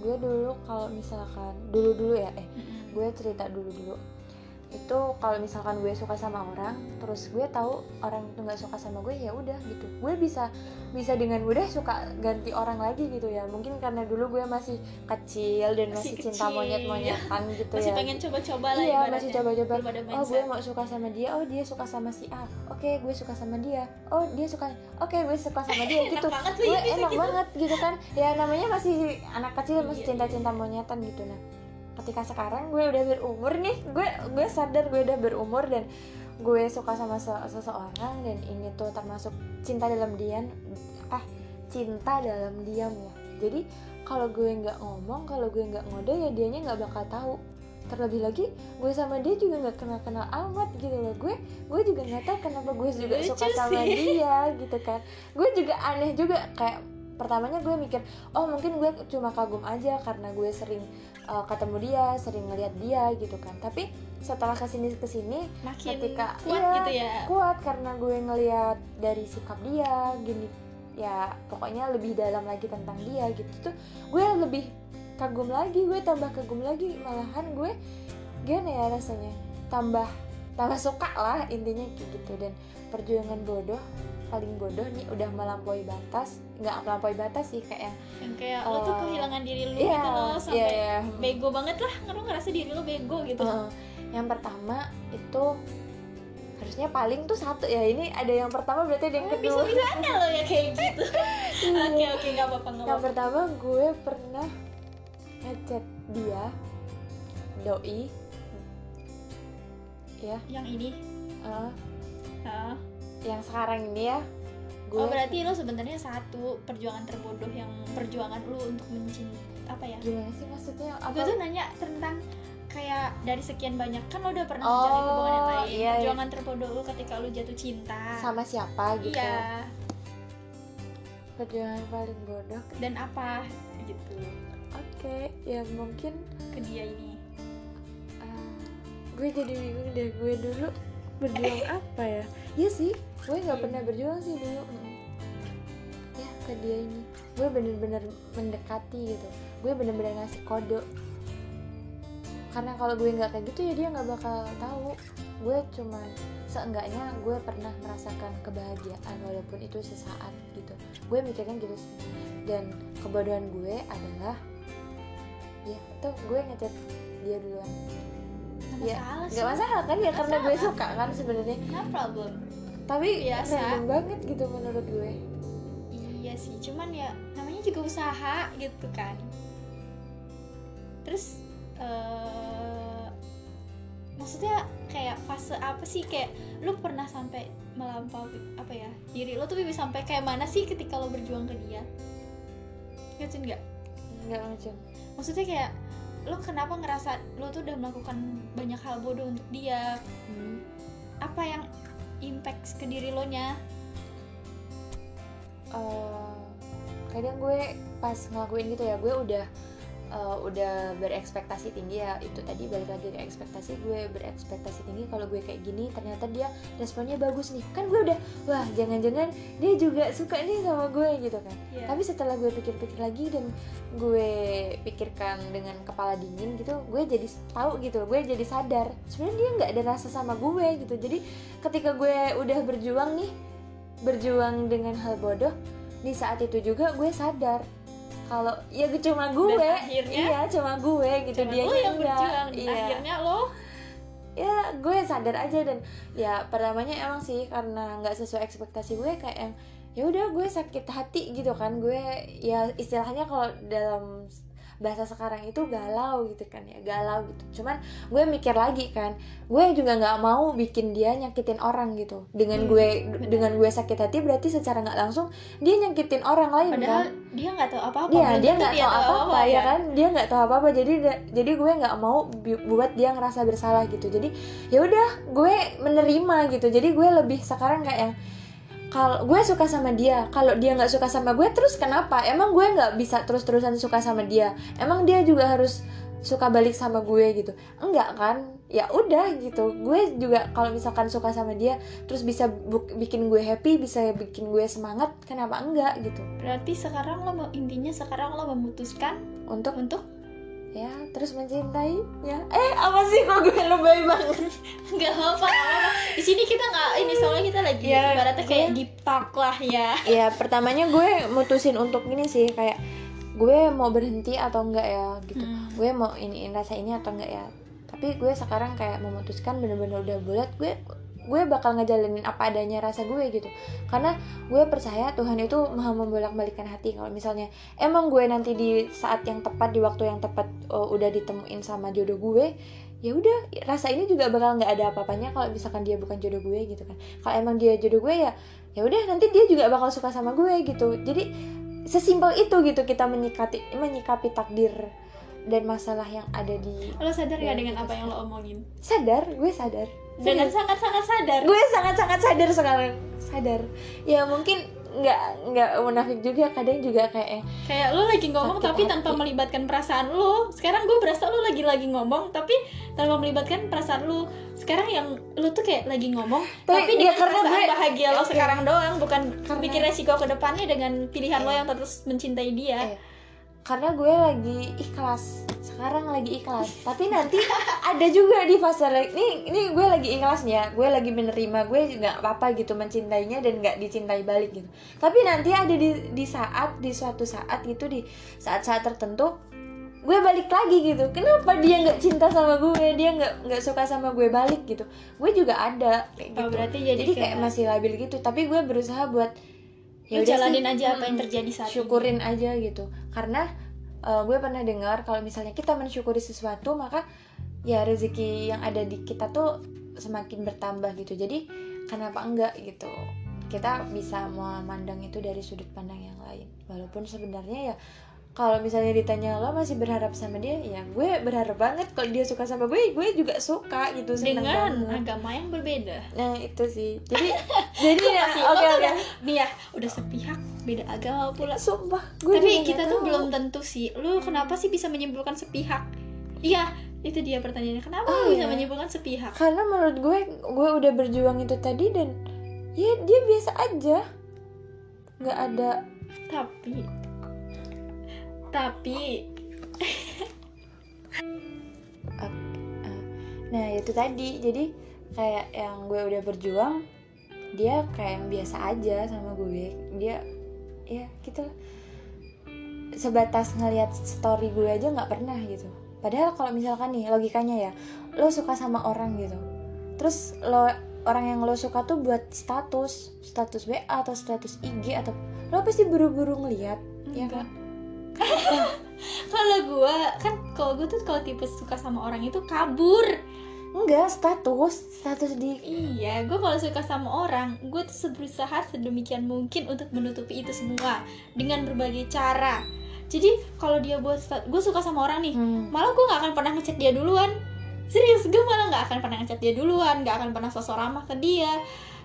[0.00, 2.48] gue dulu kalau misalkan dulu dulu ya eh
[2.92, 3.96] gue cerita dulu dulu
[4.72, 9.04] itu kalau misalkan gue suka sama orang terus gue tahu orang itu nggak suka sama
[9.04, 9.86] gue ya udah gitu.
[10.00, 10.48] Gue bisa
[10.92, 13.44] bisa dengan mudah suka ganti orang lagi gitu ya.
[13.48, 14.76] Mungkin karena dulu gue masih
[15.08, 17.96] kecil dan masih, Masih cinta monyet monyetan gitu masih ya.
[17.96, 19.74] pengen coba-coba lah iya masih coba-coba.
[20.16, 21.28] Oh gue mau suka sama dia.
[21.36, 22.44] Oh dia suka sama si A.
[22.68, 23.88] Oke gue suka sama dia.
[24.08, 26.00] Oh dia suka oke gue suka sama dia.
[26.08, 26.28] Enak gitu.
[26.28, 27.20] banget tuh gue enak gitu.
[27.20, 27.94] banget gitu kan.
[28.12, 31.22] Ya namanya masih anak kecil masih Iya, cinta-cinta monyetan gitu.
[31.22, 31.61] Nah
[32.00, 35.84] ketika sekarang gue udah berumur nih gue gue sadar gue udah berumur dan
[36.42, 39.30] gue suka sama se- seseorang dan ini tuh termasuk
[39.62, 40.48] cinta dalam diam
[41.12, 41.22] ah
[41.72, 43.12] cinta dalam diam ya.
[43.40, 43.64] Jadi
[44.04, 47.34] kalau gue nggak ngomong kalau gue nggak ngode ya dianya nggak bakal tahu.
[47.82, 48.44] Terlebih lagi
[48.78, 51.16] gue sama dia juga nggak kenal kenal amat gitu loh.
[51.16, 51.34] Gue
[51.68, 55.00] gue juga nggak tahu kenapa gue juga Lucu suka sama dia gitu kan.
[55.32, 56.78] Gue juga aneh juga kayak
[57.22, 58.00] pertamanya gue mikir
[58.34, 60.82] oh mungkin gue cuma kagum aja karena gue sering
[61.30, 63.54] uh, ketemu dia sering ngeliat dia gitu kan.
[63.62, 67.12] Tapi setelah ke sini ke sini makin ketika- kuat iya, gitu ya.
[67.30, 70.46] kuat karena gue ngeliat dari sikap dia gini
[70.92, 73.74] ya pokoknya lebih dalam lagi tentang dia gitu tuh
[74.12, 74.68] gue lebih
[75.16, 77.72] kagum lagi gue tambah kagum lagi malahan gue
[78.44, 79.32] gimana ya rasanya
[79.72, 80.04] tambah
[80.52, 82.32] tambah suka lah intinya kayak gitu.
[82.36, 82.52] Dan
[82.92, 83.80] perjuangan bodoh
[84.28, 88.92] paling bodoh nih udah melampaui batas nggak melampaui batas sih kayak yang kayak lo tuh
[88.92, 90.96] Eh, kehilangan diri lu iya gitu loh sampai iya iya.
[91.16, 93.42] bego banget lah lu ngerasa diri lu bego gitu.
[93.42, 93.68] Heeh.
[94.10, 94.76] yang pertama
[95.10, 95.44] itu
[96.58, 99.62] harusnya paling tuh satu ya ini ada yang pertama berarti ada yang Oh, kedua.
[99.64, 101.04] bisa bisa lo ya kayak gitu.
[101.62, 101.80] Iya.
[101.82, 104.46] oke oke nggak apa-apa nggak yang pertama gue pernah
[105.42, 106.44] ngechat dia
[107.60, 108.00] doi
[110.20, 110.38] ya.
[110.46, 110.88] Yang ini?
[111.42, 111.70] Eh,
[112.46, 112.74] Hah?
[113.22, 114.18] yang sekarang ini ya
[114.90, 119.98] gue oh berarti lo sebenarnya satu perjuangan terbodoh yang perjuangan lu untuk mencintai apa ya?
[120.04, 120.92] Gimana sih maksudnya?
[121.00, 121.14] Apa?
[121.16, 122.20] Gue tuh nanya tentang
[122.68, 125.90] kayak dari sekian banyak kan lo udah pernah Oh, menjalin hubungan yang lain iya, iya.
[125.96, 128.02] perjuangan terbodoh lo ketika lo jatuh cinta.
[128.20, 129.16] Sama siapa gitu?
[129.16, 129.68] Iya.
[131.36, 132.62] Perjuangan paling bodoh.
[132.80, 133.44] Dan apa
[133.88, 134.16] gitu.
[134.72, 136.12] Oke ya mungkin
[136.52, 137.16] ke dia ini.
[138.20, 138.60] Ah,
[139.20, 140.68] gue jadi bingung deh gue dulu
[141.22, 142.24] berjuang apa ya?
[142.58, 144.62] Iya sih gue nggak pernah berjuang sih dulu.
[146.18, 147.00] Ya ke dia ini.
[147.38, 148.02] Gue bener-bener
[148.34, 149.28] mendekati gitu.
[149.62, 150.82] Gue bener-bener ngasih kode.
[152.52, 154.98] Karena kalau gue nggak kayak gitu ya dia nggak bakal tahu.
[155.46, 156.06] Gue cuman
[156.50, 160.74] seenggaknya gue pernah merasakan kebahagiaan walaupun itu sesaat gitu.
[161.06, 161.94] Gue mikirnya gitu sih.
[162.44, 164.36] Dan kebodohan gue adalah
[165.62, 166.74] ya tuh gue ngechat
[167.22, 167.70] dia duluan
[168.82, 169.32] nggak Iya, masalah sih.
[169.32, 169.96] nggak masalah kan?
[169.96, 170.66] Ya Nggak karena gue masalah.
[170.68, 171.56] suka kan sebenarnya.
[171.68, 172.32] No problem.
[172.82, 173.54] Tapi Biasa.
[173.54, 175.10] random banget gitu menurut gue.
[175.92, 179.14] Iya sih cuman ya namanya juga usaha gitu kan.
[181.02, 181.38] Terus
[181.76, 183.06] eh
[184.14, 186.02] maksudnya kayak fase apa sih?
[186.02, 190.62] Kayak lu pernah sampai melampaui apa ya diri lo tuh bisa sampai kayak mana sih
[190.62, 191.82] ketika lo berjuang ke dia?
[193.16, 193.60] Ngerti nggak?
[194.24, 194.74] Nggak macam
[195.12, 195.70] maksudnya kayak
[196.22, 199.98] lo kenapa ngerasa lo tuh udah melakukan banyak hal bodoh untuk dia
[200.30, 200.62] hmm.
[201.18, 201.62] apa yang
[202.22, 203.58] impact ke diri lo nya
[205.74, 206.36] eh,
[207.10, 209.44] kadang gue pas ngelakuin gitu ya gue udah
[210.12, 215.24] eh, udah berekspektasi tinggi ya itu tadi balik lagi ke ekspektasi gue berekspektasi tinggi kalau
[215.26, 217.64] gue kayak gini ternyata dia responnya bagus nih.
[217.72, 221.56] Kan gue udah wah jangan-jangan dia juga suka nih sama gue gitu kan.
[221.72, 221.88] Iya.
[221.88, 223.48] tapi setelah gue pikir-pikir lagi dan
[223.96, 224.30] gue
[224.84, 229.70] pikirkan dengan kepala dingin gitu gue jadi tahu gitu gue jadi sadar sebenarnya dia nggak
[229.72, 230.94] ada rasa sama gue gitu.
[231.00, 231.18] Jadi
[231.64, 233.30] ketika gue udah berjuang nih
[234.02, 235.54] berjuang dengan hal bodoh
[236.02, 237.62] di saat itu juga gue sadar
[238.32, 239.60] kalau ya cuma gue.
[239.60, 240.16] Dan akhirnya?
[240.24, 242.48] Iya cuma gue gitu Cuma dia lo yang berjuang.
[242.48, 242.72] Dan iya.
[242.72, 243.40] Akhirnya lo?
[244.32, 245.78] Ya gue sadar aja dan
[246.16, 249.52] ya pertamanya emang sih karena nggak sesuai ekspektasi gue kayak yang
[249.92, 251.76] ya udah gue sakit hati gitu kan.
[251.84, 252.00] Gue
[252.40, 254.24] ya istilahnya kalau dalam
[254.78, 257.60] bahasa sekarang itu galau gitu kan ya galau gitu.
[257.62, 262.24] Cuman gue mikir lagi kan gue juga nggak mau bikin dia nyakitin orang gitu.
[262.32, 263.28] Dengan Hmm, gue benar.
[263.28, 267.12] dengan gue sakit hati berarti secara nggak langsung dia nyakitin orang lain padahal kan?
[267.32, 269.80] dia nggak tahu apa apa dia dia nggak tahu apa apa ya kan?
[269.92, 270.92] Dia nggak tahu apa apa jadi
[271.32, 272.18] jadi gue nggak mau
[272.68, 274.06] buat dia ngerasa bersalah gitu.
[274.08, 274.28] Jadi
[274.68, 276.66] ya udah gue menerima gitu.
[276.68, 278.14] Jadi gue lebih sekarang kayak yang
[278.92, 280.28] kalau gue suka sama dia.
[280.28, 282.20] Kalau dia nggak suka sama gue terus kenapa?
[282.28, 284.52] Emang gue nggak bisa terus terusan suka sama dia?
[284.76, 285.80] Emang dia juga harus
[286.20, 287.56] suka balik sama gue gitu?
[287.80, 288.36] Enggak kan?
[288.68, 289.72] Ya udah gitu.
[289.80, 292.52] Gue juga kalau misalkan suka sama dia terus bisa
[293.00, 296.20] bikin gue happy bisa bikin gue semangat kenapa enggak gitu?
[296.44, 299.72] Berarti sekarang lo mau intinya sekarang lo memutuskan untuk?
[299.72, 300.04] untuk
[300.72, 304.48] ya terus mencintai ya eh apa sih kok gue lebay banget?
[304.88, 305.48] Nggak apa apa
[306.10, 309.56] di sini kita nggak ini soalnya kita lagi Ya, ibaratnya kayak gue- deep talk lah
[309.58, 309.92] ya.
[310.02, 312.80] Ya pertamanya gue mutusin untuk gini sih kayak
[313.32, 315.40] gue mau berhenti atau enggak ya gitu.
[315.40, 315.68] Hmm.
[315.72, 317.44] gue mau iniin rasa ini atau enggak ya.
[317.86, 320.72] Tapi gue sekarang kayak memutuskan bener-bener udah bulat gue
[321.26, 323.48] gue bakal ngejalanin apa adanya rasa gue gitu.
[323.86, 324.18] Karena
[324.50, 326.98] gue percaya Tuhan itu maha membolak-balikan hati.
[326.98, 331.08] Kalau misalnya emang gue nanti di saat yang tepat di waktu yang tepat oh, udah
[331.12, 332.54] ditemuin sama jodoh gue
[333.02, 336.60] ya udah rasa ini juga bakal nggak ada apa-apanya kalau misalkan dia bukan jodoh gue
[336.70, 336.96] gitu kan.
[337.22, 338.32] Kalau emang dia jodoh gue ya
[338.72, 341.02] ya udah nanti dia juga bakal suka sama gue gitu.
[341.02, 341.22] Jadi
[341.86, 344.70] sesimpel itu gitu kita menyikapi menyikapi takdir
[345.50, 348.62] dan masalah yang ada di lo sadar Ya, nggak dengan apa yang lo omongin?
[348.78, 351.40] Sadar gue sadar dengan sangat-sangat sadar.
[351.42, 352.92] Gue sangat sangat sadar sekarang.
[353.18, 353.60] Sadar.
[354.02, 354.60] Ya mungkin
[354.92, 358.92] nggak nggak munafik juga kadang juga kayak eh, kayak lo lagi ngomong tapi hati.
[358.92, 362.52] tanpa melibatkan perasaan lo sekarang gue berasa lo lagi lagi ngomong tapi
[362.92, 367.16] tanpa melibatkan perasaan lo sekarang yang lo tuh kayak lagi ngomong Tapi tapi, ya dengan
[367.16, 371.48] karena gue- bahagia lo sekarang doang bukan Karena- mikir resiko ke depannya dengan pilihan lo
[371.48, 371.56] Iya.
[371.56, 372.78] yang terus mencintai dia.
[372.84, 372.96] Eh,
[373.62, 375.46] karena gue lagi ikhlas.
[375.62, 376.82] Sekarang lagi ikhlas.
[376.82, 377.38] Tapi nanti
[377.90, 380.64] ada juga di fase ini ini gue lagi ikhlas nih ya.
[380.74, 384.68] Gue lagi menerima gue nggak apa-apa gitu mencintainya dan nggak dicintai balik gitu.
[384.98, 388.02] Tapi nanti ada di di saat di suatu saat gitu di
[388.42, 389.38] saat-saat tertentu
[390.02, 391.14] gue balik lagi gitu.
[391.14, 392.98] Kenapa dia nggak cinta sama gue?
[392.98, 394.82] Dia nggak nggak suka sama gue balik gitu?
[395.16, 396.52] Gue juga ada kayak Oh, gitu.
[396.58, 398.18] berarti jadi, jadi kayak masih labil gitu.
[398.18, 399.30] Tapi gue berusaha buat
[400.20, 401.74] sih, jalanin aja apa yang terjadi saat ini.
[401.80, 402.92] syukurin aja gitu.
[403.08, 403.48] Karena
[404.04, 407.08] uh, gue pernah dengar kalau misalnya kita mensyukuri sesuatu maka
[407.64, 409.64] ya rezeki yang ada di kita tuh
[409.96, 411.16] semakin bertambah gitu.
[411.16, 411.48] Jadi
[411.88, 412.92] kenapa enggak gitu?
[413.48, 416.48] Kita bisa memandang itu dari sudut pandang yang lain.
[416.68, 417.76] Walaupun sebenarnya ya
[418.32, 420.56] kalau misalnya ditanya lo masih berharap sama dia?
[420.64, 424.72] Ya gue berharap banget kalau dia suka sama gue gue juga suka gitu seneng dengan
[424.88, 424.98] banget.
[425.04, 425.98] agama yang berbeda.
[426.16, 426.96] Nah itu sih.
[427.04, 427.28] Jadi
[427.84, 428.90] jadi ya oke lo oke
[429.28, 431.60] nih ya udah sepihak beda agama pula.
[431.60, 433.06] Sumpah gue tapi kita tuh tahu.
[433.12, 433.92] belum tentu sih.
[434.00, 435.84] Lu kenapa sih bisa menyimpulkan sepihak?
[436.40, 436.72] Iya
[437.04, 437.84] itu dia pertanyaannya.
[437.84, 438.50] Kenapa Oh, lu bisa iya.
[438.50, 439.36] menyimpulkan sepihak?
[439.36, 442.16] Karena menurut gue gue udah berjuang itu tadi dan
[442.72, 443.98] ya dia biasa aja.
[445.20, 445.70] Nggak ada
[446.32, 447.01] tapi
[448.52, 449.26] tapi
[453.52, 454.40] nah itu tadi.
[454.40, 454.64] Jadi
[455.12, 456.74] kayak yang gue udah berjuang
[457.52, 459.76] dia kayak yang biasa aja sama gue.
[460.00, 460.24] Dia
[460.88, 461.44] ya gitu
[462.92, 465.68] sebatas ngelihat story gue aja nggak pernah gitu.
[466.04, 467.72] Padahal kalau misalkan nih logikanya ya
[468.16, 469.36] lo suka sama orang gitu.
[470.00, 470.68] Terus lo
[471.04, 475.12] orang yang lo suka tuh buat status status WA atau status IG atau
[475.52, 476.78] lo pasti buru-buru ngeliat
[477.12, 477.61] ya kan
[479.34, 483.04] kalau gue kan kalau gue tuh kalau tipe suka sama orang itu kabur.
[483.72, 489.64] Enggak status status di iya gue kalau suka sama orang gue tuh berusaha sedemikian mungkin
[489.64, 491.00] untuk menutupi itu semua
[491.32, 492.60] dengan berbagai cara.
[493.08, 495.72] Jadi kalau dia buat gue suka sama orang nih Hmm.
[495.72, 497.32] malah gue nggak akan pernah ngechat dia duluan.
[497.88, 501.16] Serius gue malah nggak akan pernah ngechat dia duluan nggak akan pernah sosok ramah ke
[501.16, 501.52] dia.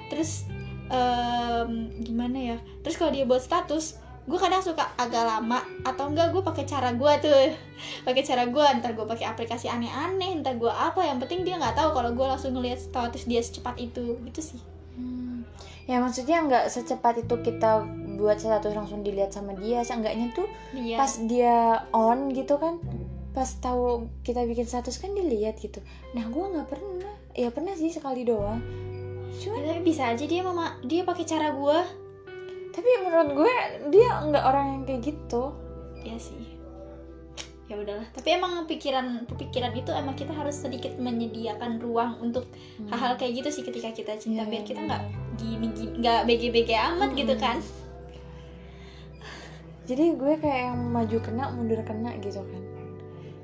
[0.08, 0.48] Terus
[0.88, 2.58] em, gimana ya?
[2.80, 6.92] Terus kalau dia buat status gue kadang suka agak lama atau enggak gue pakai cara
[6.92, 7.56] gue tuh.
[8.08, 11.80] Pakai cara gue ntar gue pakai aplikasi aneh-aneh ntar gue apa yang penting dia nggak
[11.80, 14.20] tahu kalau gue langsung ngeliat status dia secepat itu.
[14.28, 14.62] Gitu sih.
[14.98, 15.46] Hmm.
[15.88, 17.86] ya maksudnya nggak secepat itu kita
[18.18, 19.88] buat status langsung dilihat sama dia.
[19.88, 22.84] Seenggaknya tuh dia pas dia on gitu kan
[23.32, 25.80] pas tahu kita bikin status kan dilihat gitu.
[26.12, 27.14] Nah gue nggak pernah.
[27.32, 28.60] Ya pernah sih sekali doang.
[29.32, 32.07] Ya, cuman tapi bisa aja dia mama dia pakai cara gue
[32.78, 33.56] tapi menurut gue
[33.90, 35.50] dia nggak orang yang kayak gitu.
[36.06, 36.62] Ya sih.
[37.66, 38.06] Ya udahlah.
[38.14, 42.46] Tapi emang pikiran pikiran itu emang kita harus sedikit menyediakan ruang untuk
[42.86, 44.46] hal-hal kayak gitu sih ketika kita cinta.
[44.46, 44.90] Iya, biar kita bener.
[44.94, 45.04] nggak
[45.42, 47.42] gini gini nggak bege-bege amat gitu Mm-mm.
[47.50, 47.58] kan.
[49.90, 52.64] Jadi gue kayak yang maju kena mundur kena gitu kan.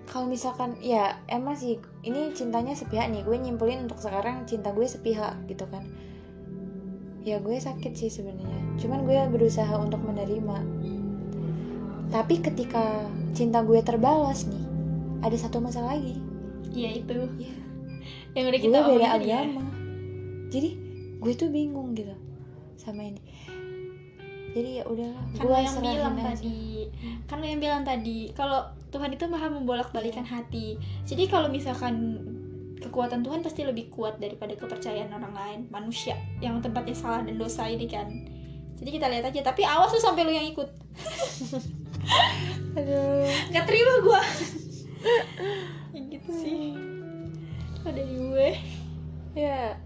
[0.05, 3.25] Kalau misalkan ya emang sih ini cintanya sepihak nih.
[3.25, 5.81] Gue nyimpulin untuk sekarang cinta gue sepihak gitu kan
[7.23, 8.59] ya gue sakit sih sebenarnya.
[8.79, 10.57] Cuman gue berusaha untuk menerima.
[12.11, 14.65] Tapi ketika cinta gue terbalas nih
[15.23, 16.19] ada satu masalah lagi.
[16.75, 17.17] Iya itu.
[17.39, 17.55] Iya.
[18.35, 19.39] yang udah gue kita beda omongin tadi ya.
[19.39, 19.63] agama.
[20.51, 20.69] Jadi
[21.23, 22.13] gue tuh bingung gitu
[22.75, 23.23] sama ini.
[24.53, 26.23] Jadi ya udahlah kan gue yang bilang aja.
[26.35, 26.61] tadi.
[27.25, 30.77] Kan lo yang bilang tadi kalau Tuhan itu maha membolak balikan hati.
[31.09, 32.21] Jadi kalau misalkan
[32.83, 37.65] kekuatan Tuhan pasti lebih kuat daripada kepercayaan orang lain manusia yang tempatnya salah dan dosa
[37.65, 38.11] ini kan.
[38.77, 40.67] Jadi kita lihat aja tapi awas tuh sampai lo yang ikut.
[42.77, 43.25] Aduh.
[43.49, 44.21] Nggak terima gue
[45.95, 46.75] ya gitu sih.
[47.79, 48.49] Kalau dari gue.
[49.39, 49.79] Ya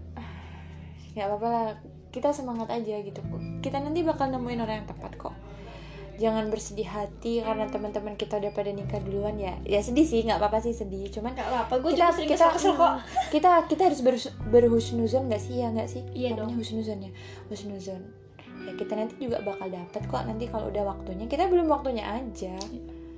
[1.14, 1.68] nggak apa-apa lah.
[2.10, 3.22] Kita semangat aja gitu.
[3.62, 5.34] Kita nanti bakal nemuin orang yang tepat kok
[6.18, 9.54] jangan bersedih hati karena teman-teman kita udah pada nikah duluan ya.
[9.62, 11.06] Ya sedih sih nggak apa-apa sih sedih.
[11.14, 12.92] Cuman nggak apa-apa gue kita juga kita kesel kok.
[13.34, 14.16] kita kita harus ber,
[14.50, 15.54] berhusnuzon nggak sih?
[15.62, 16.02] Ya nggak sih?
[16.12, 16.50] Iya namanya dong.
[16.58, 17.10] husnuzon ya?
[17.48, 18.02] Husnuzon.
[18.66, 21.24] Ya kita nanti juga bakal dapat kok nanti kalau udah waktunya.
[21.30, 22.58] Kita belum waktunya aja.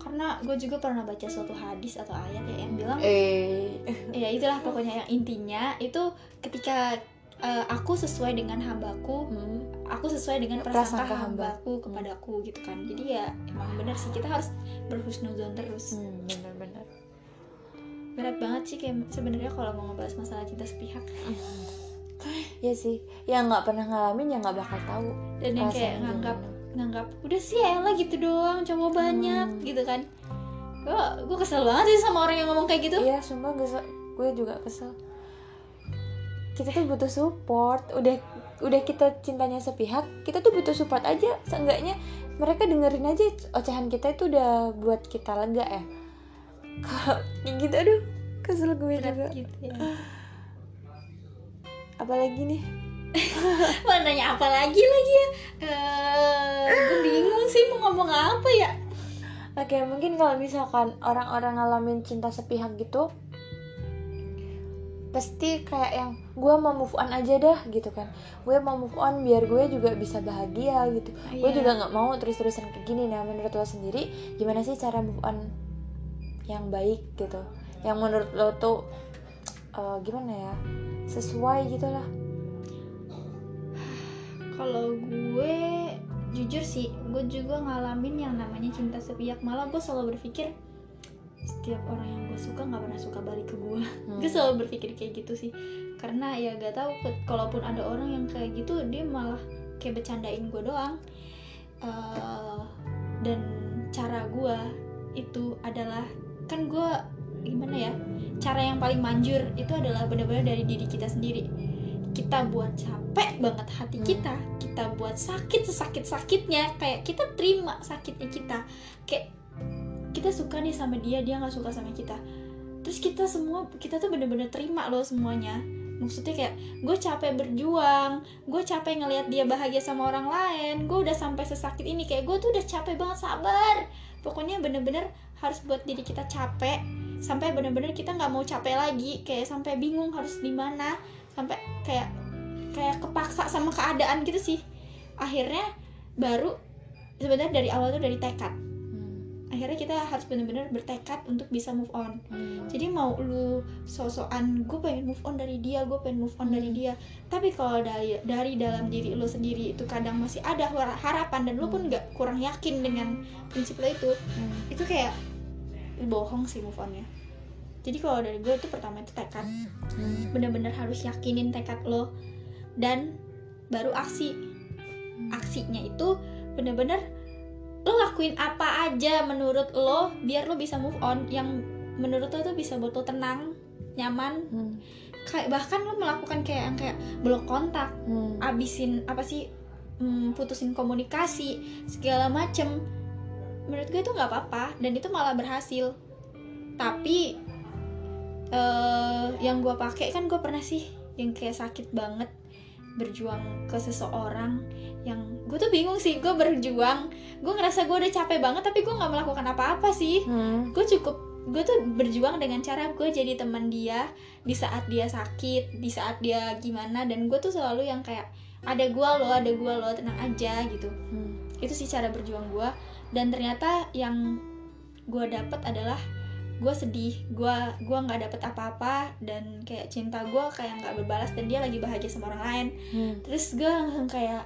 [0.01, 3.77] Karena gue juga pernah baca suatu hadis atau ayat ya yang bilang eh.
[4.23, 6.97] Ya itulah pokoknya yang intinya itu ketika
[7.41, 11.59] eh, aku sesuai dengan hambaku hmm, aku sesuai dengan Prasangka prasangka hamba.
[11.59, 14.49] hambaku kepadaku gitu kan jadi ya emang bener sih kita harus
[14.87, 16.87] berhusnuzon terus hmm benar-benar
[18.13, 21.03] berat banget sih kayak sebenarnya kalau mau ngebahas masalah cinta sepihak
[22.65, 26.73] ya sih yang nggak pernah ngalamin ya nggak bakal tahu dan yang kayak nganggap gimana.
[26.73, 29.63] nganggap udah sih elah gitu doang cowok banyak Hmm.
[29.63, 30.01] gitu kan
[30.81, 33.69] gue gue kesel banget sih sama orang yang ngomong kayak gitu Iya, sumpah gue,
[34.15, 34.97] gue juga kesel.
[36.51, 37.85] Kita tuh butuh support.
[37.91, 38.17] Udah
[38.61, 41.37] udah kita cintanya sepihak, kita tuh butuh support aja.
[41.45, 41.97] Seenggaknya
[42.37, 45.83] mereka dengerin aja ocehan kita itu udah buat kita lega ya.
[46.85, 48.01] Kalau kayak gitu aduh,
[48.41, 49.29] kesel gue berat juga.
[49.35, 49.75] gitu ya
[51.99, 52.63] Apalagi nih?
[53.87, 55.27] Wah nanya apa lagi lagi ya
[55.67, 58.71] Eh, gue bingung sih mau ngomong apa ya
[59.59, 63.11] Oke, mungkin kalau misalkan orang-orang ngalamin cinta sepihak gitu
[65.11, 68.07] pasti kayak yang gue mau move on aja dah gitu kan.
[68.47, 71.11] Gue mau move on biar gue juga bisa bahagia gitu.
[71.35, 71.59] Gue Iya.
[71.63, 73.11] juga nggak mau terus-terusan kayak gini.
[73.11, 74.07] Nah menurut lo sendiri
[74.39, 75.43] gimana sih cara move on
[76.47, 77.43] yang baik gitu?
[77.83, 78.79] Yang menurut lo tuh
[79.75, 80.55] eh, gimana ya?
[81.11, 82.07] Sesuai gitu lah.
[84.55, 85.57] Kalau gue
[86.31, 89.41] jujur sih, gue juga ngalamin yang namanya cinta sepihak.
[89.43, 90.53] Malah gue selalu berpikir
[91.71, 93.79] setiap orang yang gue suka nggak pernah suka balik ke gue.
[93.79, 94.19] Hmm.
[94.19, 95.51] Gue selalu berpikir kayak gitu sih.
[96.03, 99.39] Karena ya gak tahu ke- kalaupun ada orang yang kayak gitu dia malah
[99.79, 100.99] kayak bercandain gue doang.
[101.79, 102.61] Eh,
[103.23, 103.39] dan
[103.95, 104.59] cara gue
[105.15, 106.03] itu adalah
[106.51, 106.89] kan gue
[107.47, 107.93] gimana ya?
[108.43, 111.47] Cara yang paling manjur itu adalah benar-benar dari diri kita sendiri
[112.11, 114.07] kita buat capek banget hati Hmm.
[114.11, 118.59] kita kita buat sakit sesakit sakitnya kayak kita terima sakitnya kita
[119.07, 119.31] kayak
[120.11, 122.19] kita suka nih sama dia dia nggak suka sama kita.
[122.81, 125.61] Terus kita semua kita tuh bener-bener terima loh semuanya.
[126.01, 131.13] Maksudnya kayak gue capek berjuang gue capek ngelihat dia bahagia sama orang lain gue udah
[131.13, 133.77] sampai sesakit ini kayak gue tuh udah capek banget sabar.
[134.25, 136.81] Pokoknya bener-bener harus buat diri kita capek
[137.21, 140.97] sampai bener-bener kita nggak mau capek lagi kayak sampai bingung harus di mana
[141.37, 142.09] sampai kayak
[142.73, 144.59] kayak kepaksa sama keadaan gitu sih.
[145.21, 145.77] Akhirnya
[146.17, 146.57] baru
[147.21, 148.70] sebenarnya dari awal tuh dari tekad.
[149.51, 152.23] Akhirnya kita harus bener-bener bertekad untuk bisa move on.
[152.31, 152.71] Hmm.
[152.71, 156.71] jadi mau lu sosokan gue pengen move on dari dia gue pengen move on dari
[156.71, 156.95] dia.
[157.27, 161.55] Tapi kalau dari dari dalam diri lu sendiri itu kadang masih ada har- harapan dan
[161.59, 164.71] lu pun nggak kurang yakin dengan prinsip lo itu Hmm.
[164.71, 165.11] itu kayak
[166.07, 167.03] bohong sih move onnya.
[167.83, 169.43] Jadi kalau dari gue itu pertama itu tekad.
[169.43, 170.31] Hmm.
[170.31, 172.15] bener-bener harus yakinin tekad lo
[172.79, 173.19] dan
[173.67, 174.31] baru aksi.
[175.35, 176.15] Aksinya itu
[176.55, 177.03] bener-bener
[177.81, 181.65] lo lakuin apa aja menurut lo biar lo bisa move on yang
[181.97, 183.57] menurut lo tuh bisa buat lo tenang
[183.97, 184.73] nyaman Hmm.
[185.29, 188.37] kayak bahkan lo melakukan kayak yang kayak blok kontak Hmm.
[188.41, 189.49] abisin apa sih
[190.01, 192.81] hmm, putusin komunikasi segala macem
[193.69, 195.95] menurut gue itu nggak apa-apa dan itu malah berhasil
[196.81, 197.37] tapi
[198.51, 202.33] eh yang gue pakai kan gue pernah sih yang kayak sakit banget
[203.01, 204.61] berjuang ke seseorang
[205.01, 205.17] yang
[205.49, 207.09] gue tuh bingung sih gue berjuang
[207.41, 210.77] gue ngerasa gue udah capek banget tapi gue nggak melakukan apa-apa sih Hmm.
[210.77, 211.17] gue cukup
[211.49, 214.13] gue tuh berjuang dengan cara gue jadi teman dia
[214.45, 218.29] di saat dia sakit di saat dia gimana dan gue tuh selalu yang kayak
[218.61, 221.41] ada gue lo ada gue lo tenang aja gitu Hmm.
[221.59, 222.69] itu sih cara berjuang gue
[223.11, 224.37] dan ternyata yang
[225.09, 225.97] gue dapat adalah
[226.61, 231.49] gue sedih gue gua nggak dapet apa-apa dan kayak cinta gue kayak nggak berbalas dan
[231.49, 233.15] dia lagi bahagia sama orang lain Hmm.
[233.21, 234.45] terus gue langsung kayak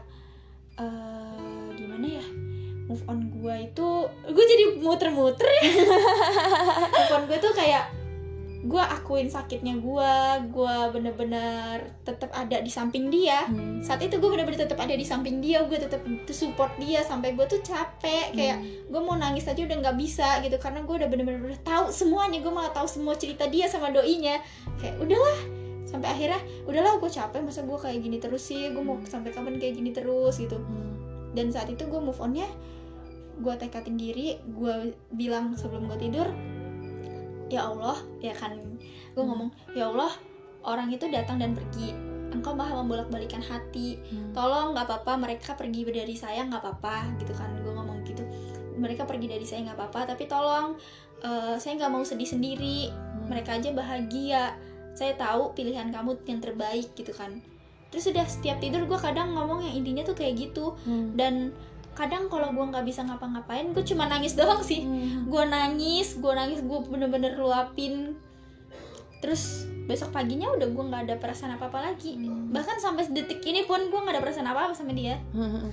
[0.75, 2.25] eh gimana ya
[2.85, 3.89] move on gue itu
[4.25, 5.63] gue jadi muter-muter ya
[6.95, 7.91] move on gue tuh kayak
[8.65, 10.13] gue akuin sakitnya gue
[10.49, 13.45] gue bener-bener tetap ada di samping dia.
[13.45, 13.85] Hmm.
[13.85, 16.01] saat itu gue bener-bener tetap ada di samping dia gue tetap
[16.33, 18.59] support dia sampai gue tuh capek kayak
[18.89, 22.53] gue mau nangis aja udah nggak bisa gitu karena gue udah bener-bener tahu semuanya gue
[22.53, 24.41] malah tahu semua cerita dia sama doinya.
[24.81, 25.39] Kayak udahlah.
[25.85, 28.73] Sampai akhirnya udahlah gue capek masa gue kayak gini terus sih?
[28.73, 30.41] Gue mau sampai kapan kayak gini terus?
[30.41, 30.57] Gitu.
[30.57, 30.97] Hmm.
[31.35, 32.47] dan saat itu gue move onnya
[33.43, 36.31] gue tekatin diri gue bilang sebelum gue tidur
[37.49, 38.57] ya Allah ya kan?
[39.13, 39.29] Gue Hmm.
[39.31, 40.13] ngomong ya Allah
[40.65, 41.93] orang itu datang dan pergi.
[42.35, 44.01] Engkau maha membolak-balikan hati.
[44.11, 44.35] Hmm.
[44.35, 47.51] tolong nggak apa-apa mereka pergi dari saya nggak apa-apa gitu kan?
[47.63, 48.25] Gue ngomong gitu.
[48.75, 50.75] Mereka pergi dari saya nggak apa-apa tapi tolong
[51.23, 52.91] eh, saya nggak mau sedih sendiri.
[52.91, 53.31] Hmm.
[53.31, 54.45] mereka aja bahagia.
[54.95, 57.41] Saya tahu pilihan kamu yang terbaik gitu kan?
[57.89, 60.75] Terus udah setiap tidur gue kadang ngomong yang intinya tuh kayak gitu.
[60.85, 61.15] Hmm.
[61.15, 61.55] dan
[61.95, 65.25] kadang kalau gue nggak bisa ngapa-ngapain gue cuma nangis doang sih Hmm.
[65.25, 68.19] gue nangis gue nangis gue bener-bener luapin
[69.19, 72.51] terus besok paginya udah gue nggak ada perasaan apa apa lagi Hmm.
[72.51, 75.71] bahkan sampai detik ini pun gue nggak ada perasaan apa apa sama dia Hmm.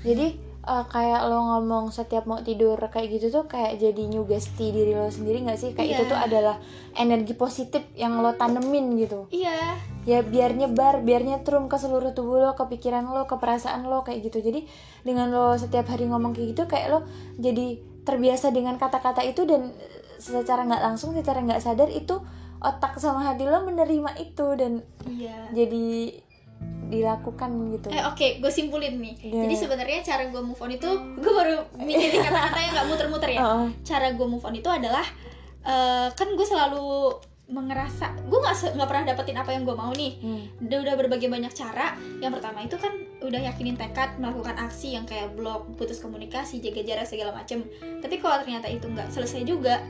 [0.00, 4.92] Jadi eh, kayak lo ngomong setiap mau tidur kayak gitu tuh kayak jadi nyugesti diri
[4.92, 5.70] lo sendiri nggak sih?
[5.72, 5.96] Kayak Iya.
[5.96, 6.56] itu tuh adalah
[6.94, 9.28] energi positif yang lo tanemin gitu.
[9.30, 13.88] iya Ya biar nyebar, biar nyetrum ke seluruh tubuh lo, ke pikiran lo, ke perasaan
[13.88, 14.44] lo kayak gitu.
[14.44, 14.68] Jadi
[15.00, 16.98] dengan lo setiap hari ngomong kayak gitu kayak lo
[17.36, 22.20] jadi terbiasa dengan kata-kata itu dan eh, secara nggak langsung, secara nggak sadar itu
[22.60, 26.16] otak sama hati lo menerima itu dan iya jadi
[26.84, 27.88] dilakukan gitu.
[27.88, 29.40] eh oke gue simpulin nih Iya.
[29.42, 33.40] jadi sebenarnya cara gue move on itu gue baru mikirin kata-kata yang nggak muter-muter ya
[33.40, 33.68] Heeh.
[33.82, 35.02] cara gue move on itu adalah
[35.62, 40.16] eh, kan gue selalu mengerasa gue nggak nggak pernah dapetin apa yang gue mau nih
[40.18, 40.44] Hmm.
[40.60, 45.04] udah udah berbagai banyak cara yang pertama itu kan udah yakinin tekad melakukan aksi yang
[45.04, 47.64] kayak blok putus komunikasi jaga jarak segala macem
[48.00, 49.80] tapi kalau ternyata itu nggak selesai juga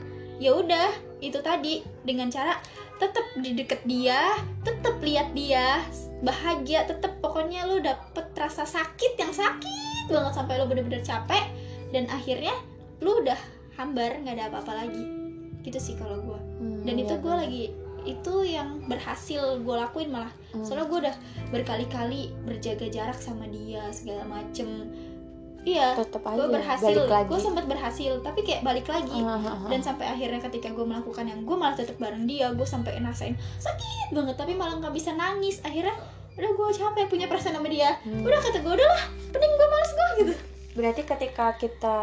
[0.41, 1.81] ya udah itu tadi.
[2.05, 2.59] Dengan cara
[3.01, 5.83] tetap di deket dia tetap lihat dia
[6.23, 11.43] bahagia tetap pokoknya lu dapet rasa sakit yang sakit banget sampai lu bener-bener capek.
[11.91, 12.55] Dan akhirnya
[13.03, 13.37] lu udah
[13.75, 15.05] hambar nggak ada apa-apa lagi.
[15.65, 17.63] Gitu sih kalau gue Hmm, dan iya itu gue lagi
[18.05, 20.31] itu yang berhasil gue lakuin malah.
[20.53, 20.63] Hmm.
[20.63, 21.15] soalnya gue udah
[21.51, 24.93] berkali-kali berjaga jarak sama dia segala macem
[25.65, 29.19] iya tetep aja gue berhasil gue sempat berhasil tapi kayak balik lagi.
[29.25, 29.67] Ah, ah.
[29.67, 33.33] dan sampai akhirnya ketika gue melakukan yang gue malah tetap bareng dia gue sampai ngerasain
[33.57, 35.59] sakit banget tapi malah nggak bisa nangis.
[35.65, 35.97] Akhirnya
[36.37, 37.97] udah gue capek punya perasaan sama dia.
[38.05, 38.21] Hmm.
[38.21, 39.03] udah kata gue udahlah
[39.33, 40.33] pening gue males gue gitu.
[40.75, 41.97] Berarti ketika kita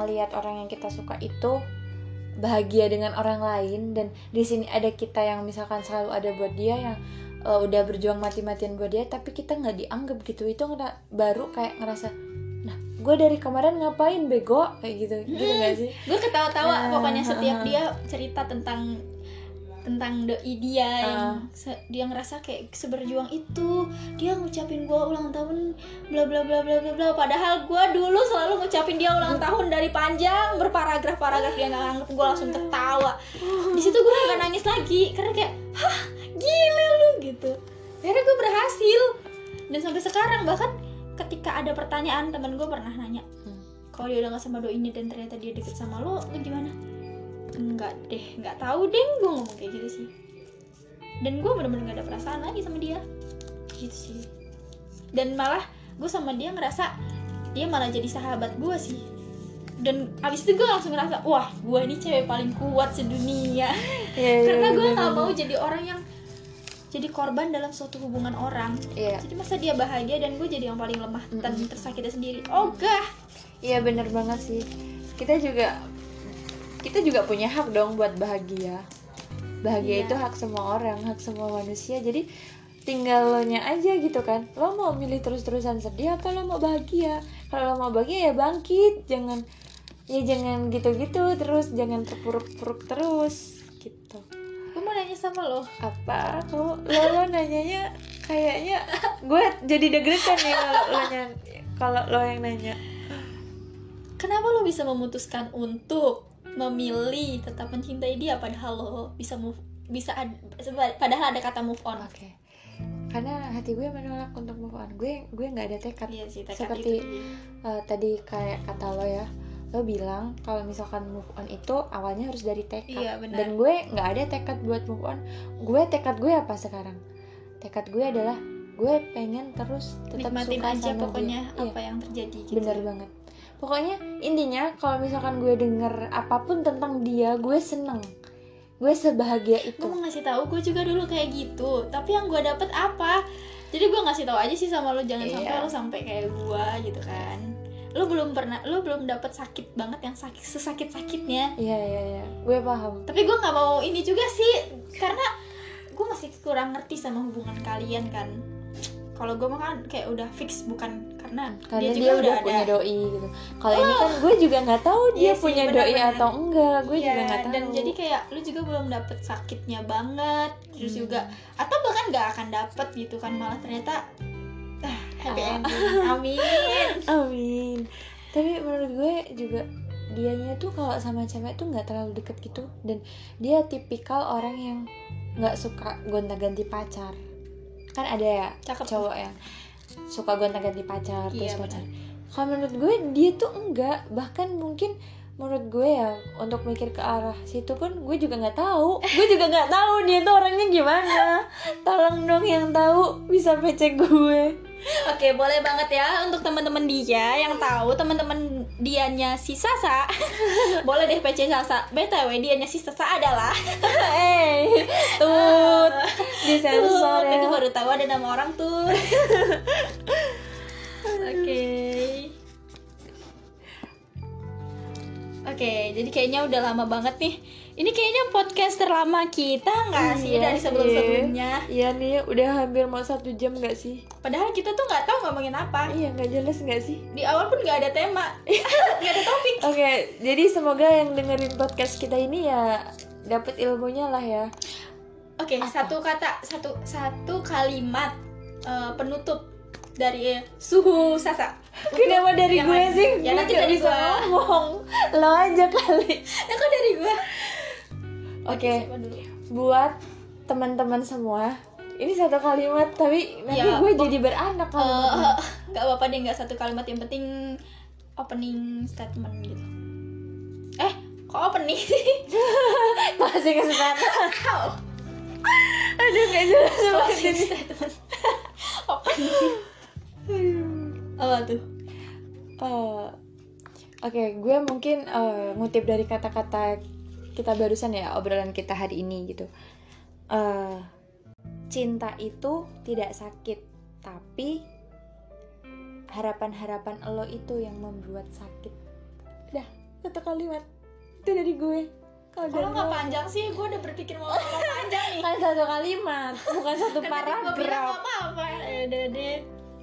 [0.00, 1.60] ngelihat orang yang kita suka itu
[2.40, 6.80] bahagia dengan orang lain dan di sini ada kita yang misalkan selalu ada buat dia
[6.80, 6.96] yang
[7.44, 10.64] uh, udah berjuang mati-matian buat dia tapi kita nggak dianggap gitu itu
[11.12, 12.31] baru kayak ngerasa
[13.02, 14.64] gue dari kemarin ngapain bego?
[14.78, 15.16] Kayak gitu.
[15.28, 15.60] Gitu Hmm.
[15.60, 15.90] gak sih?
[16.02, 17.64] Gue ketawa-tawa Ah, pokoknya ah, setiap ah.
[17.64, 18.96] dia cerita tentang
[19.82, 21.36] tentang doi dia yang Ah.
[21.52, 23.90] se- dia ngerasa kayak seberjuang itu.
[24.14, 25.74] Dia ngucapin gue ulang tahun
[26.06, 27.08] bla bla bla bla bla bla.
[27.12, 32.08] Padahal gue dulu selalu ngucapin dia ulang tahun dari panjang berparagraf paragraf dia nggak nganggep.
[32.08, 33.18] Gue langsung tertawa
[33.68, 35.98] di situ gue nggak nangis lagi karena kayak hah
[36.30, 37.50] gila lu gitu.
[37.98, 39.02] Akhirnya gue berhasil.
[39.66, 40.70] Dan sampai sekarang bahkan
[41.14, 43.60] ketika ada pertanyaan teman gue pernah nanya Hmm.
[43.92, 46.72] kalau dia udah gak sama doinya dan ternyata dia deket sama lo lo gimana?
[47.52, 50.08] Enggak deh nggak tahu deh gue ngomong kayak gitu sih.
[51.20, 52.98] Dan gue bener-bener gak ada perasaan lagi sama dia.
[53.76, 54.20] Gitu sih.
[55.12, 55.62] Dan malah
[56.00, 56.96] gue sama dia ngerasa
[57.52, 59.00] dia malah jadi sahabat gue sih.
[59.82, 63.68] Dan abis itu gue langsung ngerasa wah gue ini cewek paling kuat sedunia.
[64.16, 65.20] Iya, iya, karena gue nggak bener.
[65.20, 66.00] mau jadi orang yang
[66.92, 70.78] jadi korban dalam suatu hubungan orang iya jadi masa dia bahagia dan gue jadi yang
[70.78, 71.72] paling lemah dan Mm-mm.
[71.72, 73.22] tersakiti sendiri oh gah
[73.62, 74.62] Iya bener banget sih.
[75.14, 75.78] Kita juga
[76.82, 78.82] kita juga punya hak dong buat bahagia.
[79.62, 80.04] Bahagia Iya.
[80.10, 82.02] itu hak semua orang, hak semua manusia.
[82.02, 82.26] Jadi
[82.82, 84.50] tinggal lo nya aja gitu kan.
[84.58, 87.22] Lo mau milih terus-terusan sedih apa lo mau bahagia?
[87.54, 89.46] Kalau lo mau bahagia ya bangkit, jangan
[90.10, 94.18] ya jangan gitu-gitu terus, jangan terpuruk-puruk terus gitu.
[94.92, 96.44] Mau nanya sama lo Apa?
[96.44, 98.84] Kamu lo, lo nanyanya kayaknya
[99.24, 101.22] gue jadi deg-degan nih kalau lo nanya
[101.74, 102.74] kalau lo yang nanya.
[104.14, 109.56] Kenapa lo bisa memutuskan untuk memilih tetap mencintai dia padahal lo bisa move
[109.88, 110.36] bisa ad-
[111.00, 111.98] padahal ada kata move on.
[112.04, 112.36] Oke.
[113.10, 114.94] Karena hati gue menolak untuk move on.
[114.94, 116.08] Gue gue nggak ada tekad.
[116.12, 117.18] Iya sih tekad Seperti- itu.
[117.64, 119.26] Eh, tadi kayak kata lo ya,
[119.72, 122.92] lo bilang kalau misalkan move on itu awalnya harus dari tekad.
[122.92, 123.36] Iya, benar.
[123.40, 125.18] Dan gue nggak ada tekad buat move on.
[125.64, 127.00] Gue tekad gue apa sekarang?
[127.58, 128.36] Tekad gue adalah
[128.72, 131.56] gue pengen terus tetap Nikmatin suka aja sama pokoknya dia.
[131.56, 132.56] Iya, apa yang terjadi gitu.
[132.60, 133.10] bener banget.
[133.56, 138.00] Pokoknya intinya kalau misalkan gue denger apa pun tentang dia, gue seneng.
[138.82, 142.42] gue sebahagia itu gue mau ngasih tahu gue juga dulu kayak gitu tapi yang gue
[142.42, 143.22] dapet apa
[143.70, 145.38] jadi gue ngasih tahu aja sih sama lo jangan Iya.
[145.38, 147.38] sampai lo sampai kayak gue gitu kan
[147.92, 152.24] lo belum pernah lo belum dapet sakit banget yang sakit sesakit sakitnya iya iya iya.
[152.40, 153.04] Gue paham.
[153.04, 154.54] Tapi gue nggak mau ini juga sih
[154.92, 155.26] karena
[155.88, 158.28] gue masih kurang ngerti sama hubungan kalian kan.
[159.12, 162.42] Kalau gue mah kan kayak udah fix bukan karena, karena dia, juga udah, ada.
[162.42, 163.28] punya doi gitu.
[163.56, 166.10] Kalau ini kan gue juga nggak tahu dia Iya sih, punya doi benar-benar.
[166.10, 166.78] atau enggak.
[166.82, 167.52] Gue Iya, juga nggak tahu.
[167.52, 171.02] dan jadi kayak lu juga belum dapet sakitnya banget terus Hmm.
[171.04, 171.20] juga
[171.54, 173.94] atau bahkan nggak akan dapet gitu kan malah ternyata
[175.22, 175.50] happy Ah.
[175.56, 176.04] ending.
[176.04, 176.38] Amin.
[177.14, 177.78] Amin.
[178.30, 179.60] Tapi menurut gue juga
[180.12, 182.64] dianya tuh kalau sama cewek tuh nggak terlalu deket gitu.
[182.82, 183.00] Dan
[183.38, 184.78] dia tipikal orang yang
[185.38, 187.14] nggak suka gonta-ganti pacar.
[187.92, 189.34] Kan ada ya cakep cowok yang
[190.08, 191.82] suka gonta-ganti pacar Iya, terus pacar.
[192.32, 194.08] Kalau menurut gue dia tuh enggak.
[194.08, 194.96] Bahkan mungkin
[195.36, 199.00] menurut gue ya untuk mikir ke arah situ pun gue juga nggak tahu.
[199.00, 201.20] Gue juga nggak tahu dia tuh orangnya gimana.
[201.84, 207.54] Tolong dong yang tahu bisa PC gue oke boleh banget ya untuk teman-teman dia yang
[207.58, 210.10] tahu teman-teman dianya si Sasa.
[210.88, 211.86] Boleh deh PC Sasa.
[211.94, 213.54] Btw dianya si Sasa adalah
[214.18, 214.82] eh
[215.22, 215.92] tut.
[216.42, 217.38] Disensor Tuh, ya.
[217.38, 218.90] itu baru tahu ada nama orang tuh
[221.30, 221.62] oke.
[225.42, 227.34] Oke, jadi kayaknya udah lama banget nih.
[227.72, 231.50] Ini kayaknya podcast terlama kita nggak sih Iya dari sebelum-sebelumnya?
[231.66, 235.56] iya nih udah hampir mau satu jam nggak sih Padahal kita tuh nggak tahu ngomongin
[235.56, 235.88] apa.
[235.90, 238.28] iya nggak jelas nggak sih Di awal pun nggak ada tema,
[239.00, 239.56] nggak ada topik.
[239.64, 242.84] Oke, jadi semoga yang dengerin podcast kita ini ya
[243.24, 244.44] dapat ilmunya lah ya.
[245.38, 245.72] Oke, Apa?
[245.72, 248.12] satu kata, satu satu kalimat
[248.62, 249.48] eh, penutup
[249.92, 251.56] dari suhu Sasa.
[251.90, 253.08] Kenapa dari gue sih?
[253.20, 254.04] Ya, Gue nanti dari bisa gua.
[254.22, 254.66] ngomong.
[255.16, 256.20] Lo aja kali.
[256.20, 257.16] Ya kok dari gua?
[258.42, 259.18] Oke, dulu?
[259.52, 259.92] buat
[260.50, 261.54] teman-teman semua.
[262.02, 265.36] Ini satu kalimat tapi nanti Ya, gue jadi beranak kalau Eh,
[265.70, 267.54] nggak apa-apa deh nggak satu kalimat yang penting
[268.18, 269.64] opening statement gitu.
[270.82, 270.92] Eh,
[271.30, 272.06] kok opening sih?
[273.20, 274.10] masih kesempatan.
[276.02, 277.42] Aduh nggak jelas banget ini.
[277.46, 277.94] statement.
[278.92, 279.50] opening.
[281.20, 281.60] Apa tuh?
[282.62, 283.06] Eh,
[284.02, 286.82] Oke, gue mungkin eh, ngutip dari kata-kata
[287.32, 289.48] kita barusan ya obrolan kita hari ini gitu.
[290.32, 290.78] Eh,
[291.72, 293.58] cinta itu tidak sakit,
[294.04, 294.60] tapi
[296.12, 298.72] harapan-harapan lo itu yang membuat sakit.
[299.52, 299.64] Dah,
[300.04, 300.60] satu kalimat
[301.24, 301.80] itu dari gue.
[302.32, 305.20] Kalau nggak panjang sih, gue udah berpikir mau ngomong panjang nih.
[305.20, 307.60] kan satu kalimat, bukan satu gue bilang paragraf.
[307.60, 308.44] nggak apa-apa.
[308.64, 309.38] Ya udah deh.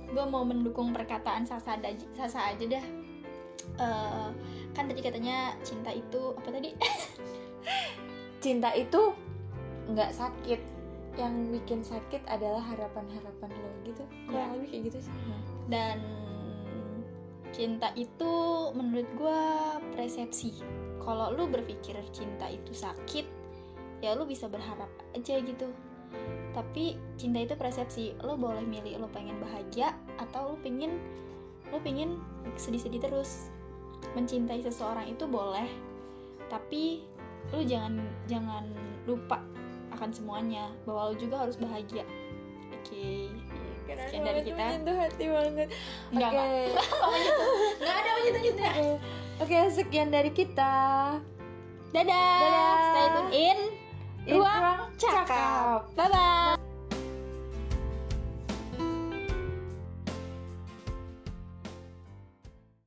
[0.10, 2.86] Gue mau mendukung perkataan Sasa aja, Sasa aja dah.
[3.78, 4.30] Eh,
[4.74, 6.74] kan tadi katanya cinta itu apa tadi?
[8.44, 9.14] Cinta itu
[9.90, 10.62] nggak sakit.
[11.20, 14.04] Yang bikin sakit adalah harapan-harapan lo gitu.
[14.30, 14.56] Kurang Ya.
[14.56, 15.14] lebih kayak gitu sih.
[15.70, 16.02] dan
[17.50, 18.32] cinta itu
[18.78, 19.42] menurut gue
[19.98, 20.62] persepsi
[21.02, 23.26] kalau lu berpikir cinta itu sakit
[24.00, 25.68] ya lu bisa berharap aja gitu
[26.54, 30.98] tapi cinta itu persepsi lo boleh milih lo pengen bahagia atau lo pengen
[31.70, 32.18] lo pengen
[32.58, 33.50] sedih-sedih terus
[34.18, 35.70] mencintai seseorang itu boleh
[36.50, 37.06] tapi
[37.50, 37.94] lu jangan
[38.30, 38.64] jangan
[39.10, 39.42] lupa
[39.96, 42.06] akan semuanya bahwa lo juga harus bahagia
[42.72, 43.34] oke
[43.90, 44.62] Sekian dari kita.
[44.62, 45.68] Menyentuh hati banget.
[46.14, 46.50] Enggak, Oke.
[47.82, 48.90] nggak ada lanjut-lanjutnya Oke.
[49.42, 50.76] Oke, sekian dari kita.
[51.90, 52.38] Dadah.
[52.38, 52.78] Dadah.
[52.86, 53.60] Stay tune in
[54.30, 55.90] In Ruang Cakap.
[55.98, 56.69] Bye bye.